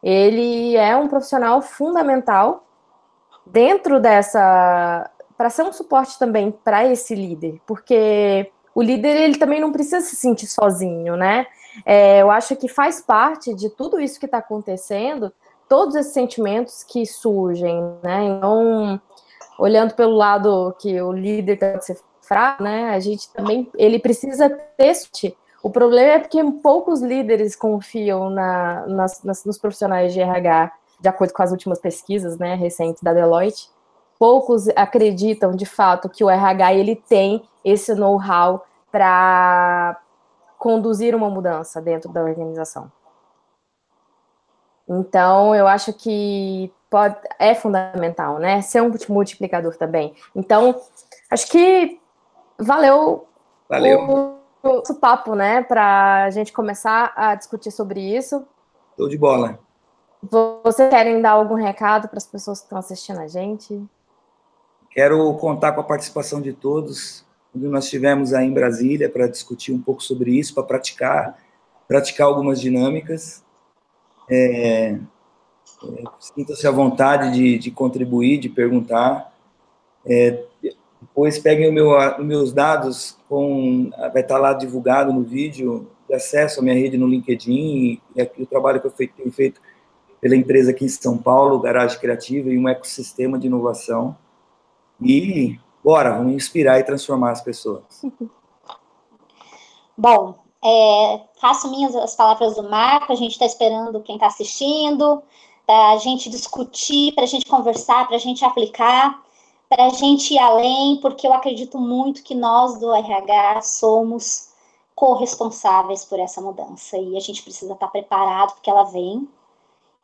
Ele 0.03 0.75
é 0.75 0.95
um 0.95 1.07
profissional 1.07 1.61
fundamental 1.61 2.65
dentro 3.45 3.99
dessa 3.99 5.09
para 5.37 5.49
ser 5.49 5.63
um 5.63 5.73
suporte 5.73 6.19
também 6.19 6.51
para 6.51 6.85
esse 6.85 7.15
líder, 7.15 7.59
porque 7.65 8.51
o 8.75 8.81
líder 8.81 9.21
ele 9.21 9.37
também 9.37 9.59
não 9.59 9.71
precisa 9.71 10.01
se 10.01 10.15
sentir 10.15 10.45
sozinho, 10.45 11.15
né? 11.15 11.47
É, 11.85 12.21
eu 12.21 12.29
acho 12.29 12.55
que 12.55 12.67
faz 12.67 13.01
parte 13.01 13.53
de 13.53 13.69
tudo 13.69 13.99
isso 13.99 14.19
que 14.19 14.25
está 14.25 14.37
acontecendo 14.37 15.33
todos 15.71 15.95
esses 15.95 16.11
sentimentos 16.11 16.83
que 16.83 17.05
surgem, 17.05 17.81
né? 18.03 18.25
Então, 18.25 19.01
olhando 19.57 19.93
pelo 19.93 20.17
lado 20.17 20.75
que 20.77 21.01
o 21.01 21.13
líder 21.13 21.57
tem 21.57 21.79
ser 21.79 21.97
fraco, 22.31 22.63
né? 22.63 22.91
A 22.91 22.99
gente 23.01 23.29
também 23.33 23.69
ele 23.75 23.99
precisa 23.99 24.49
ter 24.49 24.93
o 25.61 25.69
problema 25.69 26.13
é 26.13 26.19
porque 26.19 26.41
poucos 26.63 27.01
líderes 27.01 27.55
confiam 27.55 28.29
na, 28.29 28.87
nas, 28.87 29.23
nas, 29.23 29.45
nos 29.45 29.57
profissionais 29.57 30.13
de 30.13 30.21
RH, 30.21 30.71
de 30.99 31.09
acordo 31.09 31.33
com 31.33 31.43
as 31.43 31.51
últimas 31.51 31.79
pesquisas, 31.79 32.37
né, 32.37 32.55
recentes 32.55 33.03
da 33.03 33.13
Deloitte. 33.13 33.69
Poucos 34.17 34.67
acreditam, 34.69 35.51
de 35.51 35.65
fato, 35.65 36.09
que 36.09 36.23
o 36.23 36.29
RH 36.29 36.73
ele 36.73 36.95
tem 36.95 37.43
esse 37.63 37.93
know-how 37.93 38.65
para 38.91 39.99
conduzir 40.57 41.13
uma 41.15 41.29
mudança 41.29 41.81
dentro 41.81 42.11
da 42.11 42.23
organização. 42.23 42.91
Então, 44.87 45.55
eu 45.55 45.67
acho 45.67 45.93
que 45.93 46.71
pode, 46.89 47.15
é 47.39 47.53
fundamental, 47.53 48.39
né? 48.39 48.61
Ser 48.61 48.81
um 48.81 48.91
multiplicador 49.09 49.75
também. 49.77 50.13
Então, 50.35 50.79
acho 51.29 51.47
que 51.47 52.00
valeu, 52.61 53.27
valeu. 53.67 53.99
o 53.99 54.37
nosso 54.63 54.95
papo, 54.95 55.35
né? 55.35 55.61
Para 55.61 56.25
a 56.25 56.29
gente 56.29 56.53
começar 56.53 57.13
a 57.15 57.35
discutir 57.35 57.71
sobre 57.71 57.99
isso. 57.99 58.45
Tô 58.95 59.07
de 59.07 59.17
bola. 59.17 59.59
Vocês 60.63 60.89
querem 60.89 61.21
dar 61.21 61.31
algum 61.31 61.55
recado 61.55 62.07
para 62.07 62.17
as 62.17 62.27
pessoas 62.27 62.59
que 62.59 62.65
estão 62.65 62.77
assistindo 62.77 63.19
a 63.19 63.27
gente? 63.27 63.83
Quero 64.91 65.33
contar 65.35 65.71
com 65.71 65.81
a 65.81 65.83
participação 65.83 66.41
de 66.41 66.53
todos. 66.53 67.25
Quando 67.51 67.69
nós 67.69 67.85
estivemos 67.85 68.33
aí 68.33 68.45
em 68.45 68.53
Brasília 68.53 69.09
para 69.09 69.27
discutir 69.27 69.73
um 69.73 69.81
pouco 69.81 70.03
sobre 70.03 70.31
isso, 70.37 70.53
para 70.53 70.63
praticar, 70.63 71.37
praticar 71.87 72.27
algumas 72.27 72.61
dinâmicas. 72.61 73.43
É, 74.29 74.91
é, 74.91 74.99
Sinta-se 76.19 76.67
à 76.67 76.71
vontade 76.71 77.33
de, 77.33 77.57
de, 77.57 77.71
contribuir, 77.71 78.37
de 78.37 78.49
perguntar. 78.49 79.33
É, 80.05 80.43
depois 81.11 81.37
peguem 81.37 81.69
o 81.69 81.73
meu, 81.73 81.91
os 81.91 82.25
meus 82.25 82.53
dados, 82.53 83.17
com, 83.27 83.89
vai 84.13 84.21
estar 84.21 84.37
lá 84.37 84.53
divulgado 84.53 85.11
no 85.11 85.23
vídeo, 85.23 85.91
de 86.07 86.15
acesso 86.15 86.61
à 86.61 86.63
minha 86.63 86.75
rede 86.75 86.97
no 86.97 87.05
LinkedIn 87.07 88.01
e, 88.15 88.21
aqui, 88.21 88.43
o 88.43 88.45
trabalho 88.45 88.79
que 88.79 88.87
eu 88.87 88.91
tenho 88.91 89.31
feito 89.31 89.61
pela 90.21 90.35
empresa 90.35 90.71
aqui 90.71 90.85
em 90.85 90.89
São 90.89 91.17
Paulo, 91.17 91.59
Garagem 91.59 91.99
Criativa, 91.99 92.49
e 92.49 92.57
um 92.57 92.69
ecossistema 92.69 93.37
de 93.37 93.47
inovação. 93.47 94.15
E 95.01 95.59
bora, 95.83 96.15
vamos 96.15 96.33
inspirar 96.33 96.79
e 96.79 96.83
transformar 96.83 97.31
as 97.31 97.41
pessoas. 97.41 97.83
Bom, 99.97 100.35
é, 100.63 101.21
faço 101.41 101.69
minhas 101.69 101.93
as 101.93 102.15
palavras 102.15 102.55
do 102.55 102.63
Marco, 102.63 103.11
a 103.11 103.15
gente 103.15 103.31
está 103.33 103.45
esperando 103.45 104.01
quem 104.01 104.15
está 104.15 104.27
assistindo, 104.27 105.21
para 105.65 105.91
a 105.91 105.97
gente 105.97 106.29
discutir, 106.29 107.13
para 107.13 107.25
a 107.25 107.27
gente 107.27 107.45
conversar, 107.45 108.07
para 108.07 108.15
a 108.15 108.19
gente 108.19 108.45
aplicar, 108.45 109.21
para 109.71 109.85
a 109.85 109.89
gente 109.89 110.33
ir 110.33 110.37
além, 110.37 110.97
porque 110.97 111.25
eu 111.25 111.31
acredito 111.31 111.77
muito 111.79 112.23
que 112.23 112.35
nós 112.35 112.77
do 112.77 112.93
RH 112.93 113.61
somos 113.61 114.49
corresponsáveis 114.93 116.03
por 116.03 116.19
essa 116.19 116.41
mudança 116.41 116.97
e 116.97 117.15
a 117.15 117.21
gente 117.21 117.41
precisa 117.41 117.71
estar 117.71 117.85
tá 117.85 117.91
preparado 117.91 118.51
porque 118.51 118.69
ela 118.69 118.83
vem. 118.83 119.29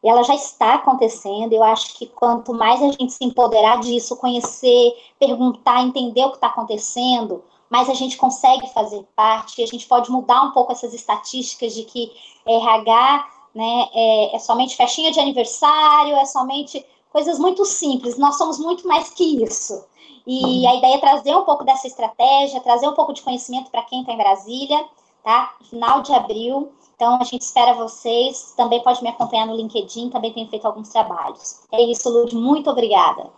Ela 0.02 0.24
já 0.24 0.36
está 0.36 0.76
acontecendo. 0.76 1.52
Eu 1.52 1.64
acho 1.64 1.98
que 1.98 2.06
quanto 2.06 2.54
mais 2.54 2.82
a 2.82 2.92
gente 2.92 3.12
se 3.12 3.26
empoderar 3.26 3.82
disso, 3.82 4.16
conhecer, 4.16 4.96
perguntar, 5.20 5.84
entender 5.84 6.24
o 6.24 6.30
que 6.30 6.38
está 6.38 6.48
acontecendo, 6.48 7.44
mais 7.70 7.90
a 7.90 7.94
gente 7.94 8.16
consegue 8.16 8.72
fazer 8.74 9.06
parte. 9.18 9.60
E 9.60 9.66
a 9.66 9.68
gente 9.68 9.86
pode 9.86 10.10
mudar 10.10 10.44
um 10.44 10.52
pouco 10.52 10.72
essas 10.72 10.94
estatísticas 10.94 11.74
de 11.74 11.84
que 11.84 12.10
RH 12.48 13.28
né? 13.58 13.90
É, 13.92 14.36
é 14.36 14.40
somente 14.40 14.76
festinha 14.76 15.12
de 15.12 15.20
aniversário, 15.20 16.16
é 16.16 16.26
somente 16.26 16.86
coisas 17.12 17.40
muito 17.40 17.66
simples. 17.66 18.18
Nós 18.18 18.38
somos 18.38 18.60
muito 18.60 18.88
mais 18.88 19.10
que 19.10 19.44
isso. 19.44 19.86
E 20.26 20.66
uhum. 20.66 20.70
a 20.70 20.76
ideia 20.76 20.96
é 20.96 21.00
trazer 21.00 21.36
um 21.36 21.44
pouco 21.44 21.64
dessa 21.64 21.88
estratégia, 21.88 22.60
trazer 22.60 22.88
um 22.88 22.94
pouco 22.94 23.14
de 23.14 23.22
conhecimento 23.22 23.72
para 23.72 23.84
quem 23.84 24.02
está 24.02 24.14
em 24.14 24.18
Brasília, 24.18 24.86
tá? 25.24 25.54
Final 25.70 26.02
de 26.02 26.14
abril. 26.14 26.72
Então, 26.96 27.18
a 27.22 27.24
gente 27.24 27.44
espera 27.44 27.74
vocês. 27.74 28.54
Também 28.58 28.82
pode 28.84 29.02
me 29.02 29.10
acompanhar 29.10 29.46
no 29.46 29.56
LinkedIn, 29.56 30.10
também 30.10 30.34
tenho 30.34 30.50
feito 30.50 30.66
alguns 30.66 30.90
trabalhos. 30.90 31.62
É 31.72 31.82
isso, 31.82 32.10
Lud. 32.10 32.36
Muito 32.36 32.70
obrigada. 32.70 33.30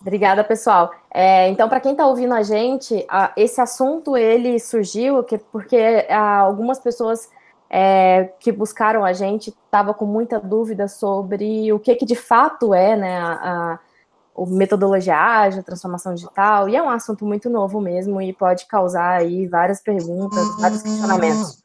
Obrigada, 0.00 0.44
pessoal. 0.44 0.92
É, 1.12 1.48
então, 1.48 1.68
para 1.68 1.80
quem 1.80 1.92
está 1.92 2.06
ouvindo 2.06 2.32
a 2.32 2.42
gente, 2.42 3.04
a, 3.08 3.32
esse 3.36 3.60
assunto 3.60 4.16
ele 4.16 4.58
surgiu 4.60 5.24
que, 5.24 5.36
porque 5.36 6.06
a, 6.08 6.38
algumas 6.38 6.78
pessoas 6.78 7.28
é, 7.70 8.32
que 8.40 8.50
buscaram 8.50 9.04
a 9.04 9.12
gente 9.12 9.50
estava 9.50 9.92
com 9.92 10.06
muita 10.06 10.40
dúvida 10.40 10.88
sobre 10.88 11.72
o 11.72 11.78
que, 11.78 11.94
que 11.94 12.06
de 12.06 12.16
fato 12.16 12.72
é 12.72 12.96
né, 12.96 13.18
a, 13.18 13.32
a, 13.32 13.78
metodologia 14.46 15.16
ágil, 15.16 15.62
transformação 15.62 16.14
digital, 16.14 16.68
e 16.68 16.76
é 16.76 16.82
um 16.82 16.88
assunto 16.88 17.24
muito 17.26 17.50
novo 17.50 17.80
mesmo 17.80 18.22
e 18.22 18.32
pode 18.32 18.66
causar 18.66 19.18
aí 19.18 19.46
várias 19.46 19.82
perguntas, 19.82 20.44
vários 20.60 20.82
questionamentos. 20.82 21.62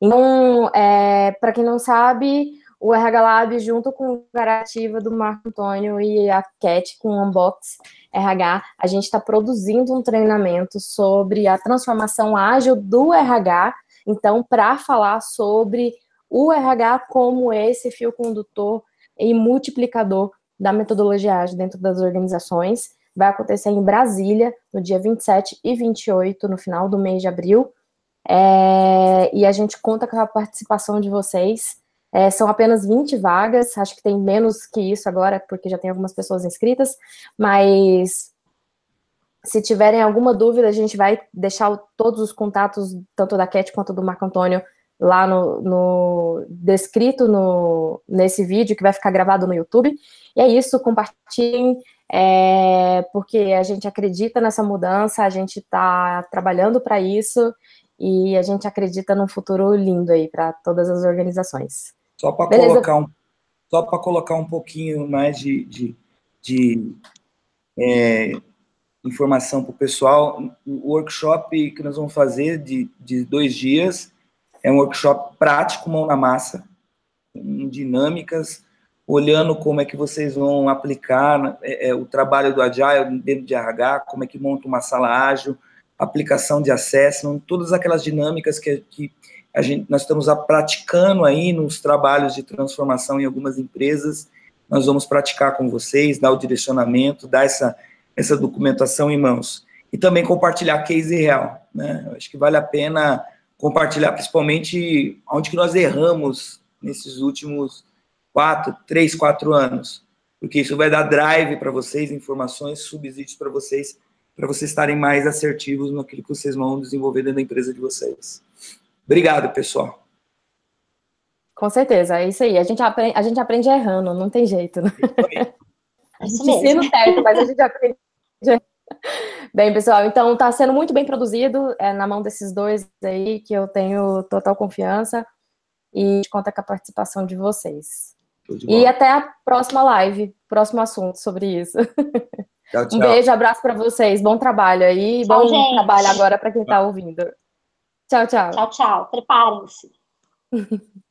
Então, 0.00 0.70
é, 0.74 1.32
para 1.32 1.52
quem 1.52 1.64
não 1.64 1.78
sabe, 1.78 2.52
o 2.78 2.94
RH 2.94 3.22
Lab, 3.22 3.58
junto 3.58 3.90
com 3.90 4.14
a 4.14 4.38
Garativa 4.38 5.00
do 5.00 5.10
Marco 5.10 5.48
Antônio 5.48 6.00
e 6.00 6.30
a 6.30 6.44
Cat 6.60 6.98
com 7.00 7.08
o 7.08 7.26
Unbox 7.26 7.78
RH, 8.12 8.62
a 8.78 8.86
gente 8.86 9.04
está 9.04 9.18
produzindo 9.18 9.94
um 9.94 10.02
treinamento 10.02 10.78
sobre 10.78 11.46
a 11.46 11.58
transformação 11.58 12.36
ágil 12.36 12.76
do 12.76 13.12
RH 13.12 13.74
então, 14.06 14.42
para 14.42 14.78
falar 14.78 15.20
sobre 15.20 15.92
o 16.28 16.52
RH 16.52 17.06
como 17.10 17.52
esse 17.52 17.90
fio 17.90 18.12
condutor 18.12 18.82
e 19.18 19.32
multiplicador 19.32 20.32
da 20.58 20.72
metodologia 20.72 21.36
ágil 21.36 21.56
dentro 21.56 21.78
das 21.78 22.00
organizações, 22.00 22.90
vai 23.14 23.28
acontecer 23.28 23.70
em 23.70 23.82
Brasília, 23.82 24.52
no 24.72 24.80
dia 24.80 24.98
27 24.98 25.58
e 25.62 25.74
28, 25.74 26.48
no 26.48 26.58
final 26.58 26.88
do 26.88 26.98
mês 26.98 27.22
de 27.22 27.28
abril. 27.28 27.72
É, 28.28 29.30
e 29.34 29.44
a 29.44 29.52
gente 29.52 29.80
conta 29.80 30.06
com 30.06 30.18
a 30.18 30.26
participação 30.26 31.00
de 31.00 31.08
vocês. 31.08 31.76
É, 32.12 32.30
são 32.30 32.48
apenas 32.48 32.86
20 32.86 33.16
vagas, 33.16 33.76
acho 33.76 33.96
que 33.96 34.02
tem 34.02 34.18
menos 34.18 34.66
que 34.66 34.80
isso 34.80 35.08
agora, 35.08 35.40
porque 35.48 35.68
já 35.68 35.78
tem 35.78 35.90
algumas 35.90 36.14
pessoas 36.14 36.44
inscritas, 36.44 36.96
mas 37.36 38.33
se 39.44 39.60
tiverem 39.60 40.00
alguma 40.00 40.34
dúvida, 40.34 40.66
a 40.66 40.72
gente 40.72 40.96
vai 40.96 41.20
deixar 41.32 41.76
todos 41.96 42.20
os 42.20 42.32
contatos, 42.32 42.96
tanto 43.14 43.36
da 43.36 43.46
Cat 43.46 43.72
quanto 43.72 43.92
do 43.92 44.02
Marco 44.02 44.24
Antônio, 44.24 44.62
lá 44.98 45.26
no, 45.26 45.60
no 45.60 46.46
descrito 46.48 47.28
no, 47.28 48.00
nesse 48.08 48.44
vídeo 48.44 48.76
que 48.76 48.82
vai 48.82 48.92
ficar 48.92 49.10
gravado 49.10 49.46
no 49.46 49.54
YouTube. 49.54 49.94
E 50.34 50.40
é 50.40 50.48
isso, 50.48 50.80
compartilhem, 50.80 51.78
é, 52.10 53.02
porque 53.12 53.38
a 53.38 53.62
gente 53.62 53.86
acredita 53.86 54.40
nessa 54.40 54.62
mudança, 54.62 55.24
a 55.24 55.30
gente 55.30 55.58
está 55.58 56.22
trabalhando 56.24 56.80
para 56.80 57.00
isso 57.00 57.54
e 57.98 58.36
a 58.36 58.42
gente 58.42 58.66
acredita 58.66 59.14
num 59.14 59.28
futuro 59.28 59.74
lindo 59.74 60.10
aí 60.10 60.28
para 60.28 60.52
todas 60.52 60.88
as 60.88 61.04
organizações. 61.04 61.92
Só 62.16 62.32
para 62.32 62.56
colocar 62.56 62.96
um, 62.96 63.06
só 63.68 63.82
para 63.82 63.98
colocar 63.98 64.34
um 64.36 64.44
pouquinho 64.44 65.08
mais 65.08 65.38
de, 65.38 65.64
de, 65.64 65.96
de 66.40 66.94
é, 67.78 68.32
informação 69.04 69.62
para 69.62 69.70
o 69.70 69.74
pessoal. 69.74 70.42
O 70.66 70.92
workshop 70.92 71.70
que 71.70 71.82
nós 71.82 71.96
vamos 71.96 72.12
fazer 72.12 72.58
de, 72.58 72.88
de 72.98 73.24
dois 73.24 73.54
dias 73.54 74.12
é 74.62 74.70
um 74.70 74.76
workshop 74.76 75.36
prático, 75.38 75.90
mão 75.90 76.06
na 76.06 76.16
massa, 76.16 76.64
com 77.32 77.68
dinâmicas, 77.68 78.64
olhando 79.06 79.54
como 79.54 79.80
é 79.80 79.84
que 79.84 79.96
vocês 79.96 80.34
vão 80.34 80.68
aplicar 80.68 81.58
é, 81.62 81.88
é, 81.88 81.94
o 81.94 82.06
trabalho 82.06 82.54
do 82.54 82.62
Agile 82.62 83.18
dentro 83.22 83.44
de 83.44 83.54
RH, 83.54 84.00
como 84.00 84.24
é 84.24 84.26
que 84.26 84.38
monta 84.38 84.66
uma 84.66 84.80
sala 84.80 85.28
ágil, 85.28 85.56
aplicação 85.98 86.62
de 86.62 86.70
acesso, 86.70 87.42
todas 87.46 87.72
aquelas 87.72 88.02
dinâmicas 88.02 88.58
que, 88.58 88.82
que 88.90 89.12
a 89.54 89.62
gente, 89.62 89.86
nós 89.88 90.02
estamos 90.02 90.26
praticando 90.46 91.24
aí 91.24 91.52
nos 91.52 91.80
trabalhos 91.80 92.34
de 92.34 92.42
transformação 92.42 93.20
em 93.20 93.24
algumas 93.24 93.58
empresas, 93.58 94.28
nós 94.68 94.86
vamos 94.86 95.06
praticar 95.06 95.56
com 95.56 95.68
vocês, 95.68 96.18
dar 96.18 96.32
o 96.32 96.38
direcionamento, 96.38 97.28
dar 97.28 97.44
essa 97.44 97.76
essa 98.16 98.36
documentação 98.36 99.10
em 99.10 99.18
mãos. 99.18 99.64
E 99.92 99.98
também 99.98 100.24
compartilhar 100.24 100.82
case 100.82 101.14
real, 101.14 101.66
né? 101.74 102.04
Eu 102.08 102.16
acho 102.16 102.30
que 102.30 102.36
vale 102.36 102.56
a 102.56 102.62
pena 102.62 103.24
compartilhar, 103.56 104.12
principalmente 104.12 105.22
onde 105.30 105.50
que 105.50 105.56
nós 105.56 105.74
erramos 105.74 106.60
nesses 106.82 107.18
últimos 107.18 107.84
quatro, 108.32 108.76
três, 108.86 109.14
quatro 109.14 109.54
anos, 109.54 110.04
porque 110.40 110.60
isso 110.60 110.76
vai 110.76 110.90
dar 110.90 111.04
drive 111.04 111.56
para 111.56 111.70
vocês, 111.70 112.10
informações, 112.10 112.80
subsídios 112.80 113.36
para 113.36 113.48
vocês, 113.48 113.98
para 114.36 114.46
vocês 114.46 114.70
estarem 114.70 114.96
mais 114.96 115.26
assertivos 115.26 115.92
naquilo 115.92 116.22
que 116.22 116.28
vocês 116.28 116.56
vão 116.56 116.80
desenvolver 116.80 117.22
dentro 117.22 117.36
da 117.36 117.42
empresa 117.42 117.72
de 117.72 117.80
vocês. 117.80 118.42
Obrigado, 119.06 119.52
pessoal. 119.54 120.04
Com 121.54 121.70
certeza, 121.70 122.18
é 122.18 122.28
isso 122.28 122.42
aí. 122.42 122.58
A 122.58 122.64
gente 122.64 122.82
aprende, 122.82 123.16
a 123.16 123.22
gente 123.22 123.38
aprende 123.38 123.68
errando, 123.68 124.12
não 124.12 124.28
tem 124.28 124.44
jeito. 124.44 124.82
Né? 124.82 124.90
A 126.20 126.26
gente 126.26 126.48
ensina 126.48 126.82
certo, 126.82 127.22
mas 127.22 127.38
a 127.38 127.44
gente 127.44 127.60
aprende 127.60 127.96
Bem, 129.54 129.72
pessoal, 129.72 130.04
então 130.04 130.32
está 130.32 130.50
sendo 130.50 130.72
muito 130.72 130.92
bem 130.92 131.04
produzido 131.04 131.74
é, 131.78 131.92
na 131.92 132.06
mão 132.06 132.20
desses 132.20 132.52
dois 132.52 132.90
aí, 133.02 133.40
que 133.40 133.54
eu 133.54 133.68
tenho 133.68 134.22
total 134.24 134.56
confiança 134.56 135.24
e 135.94 136.22
conta 136.30 136.50
com 136.50 136.60
a 136.60 136.64
participação 136.64 137.24
de 137.24 137.36
vocês. 137.36 138.16
E 138.68 138.84
até 138.84 139.10
a 139.10 139.32
próxima 139.44 139.82
live, 139.82 140.34
próximo 140.48 140.80
assunto 140.80 141.16
sobre 141.16 141.60
isso. 141.60 141.78
Tchau, 142.70 142.88
tchau. 142.88 142.98
Um 142.98 142.98
beijo, 142.98 143.30
abraço 143.30 143.62
para 143.62 143.74
vocês. 143.74 144.20
Bom 144.20 144.36
trabalho 144.36 144.84
aí. 144.84 145.24
Tchau, 145.24 145.40
bom 145.40 145.48
gente. 145.48 145.74
trabalho 145.74 146.06
agora 146.08 146.36
para 146.36 146.52
quem 146.52 146.62
está 146.62 146.80
ouvindo. 146.82 147.24
Tchau, 148.08 148.26
tchau. 148.26 148.50
Tchau, 148.50 148.70
tchau. 148.70 149.06
Preparem-se. 149.10 149.92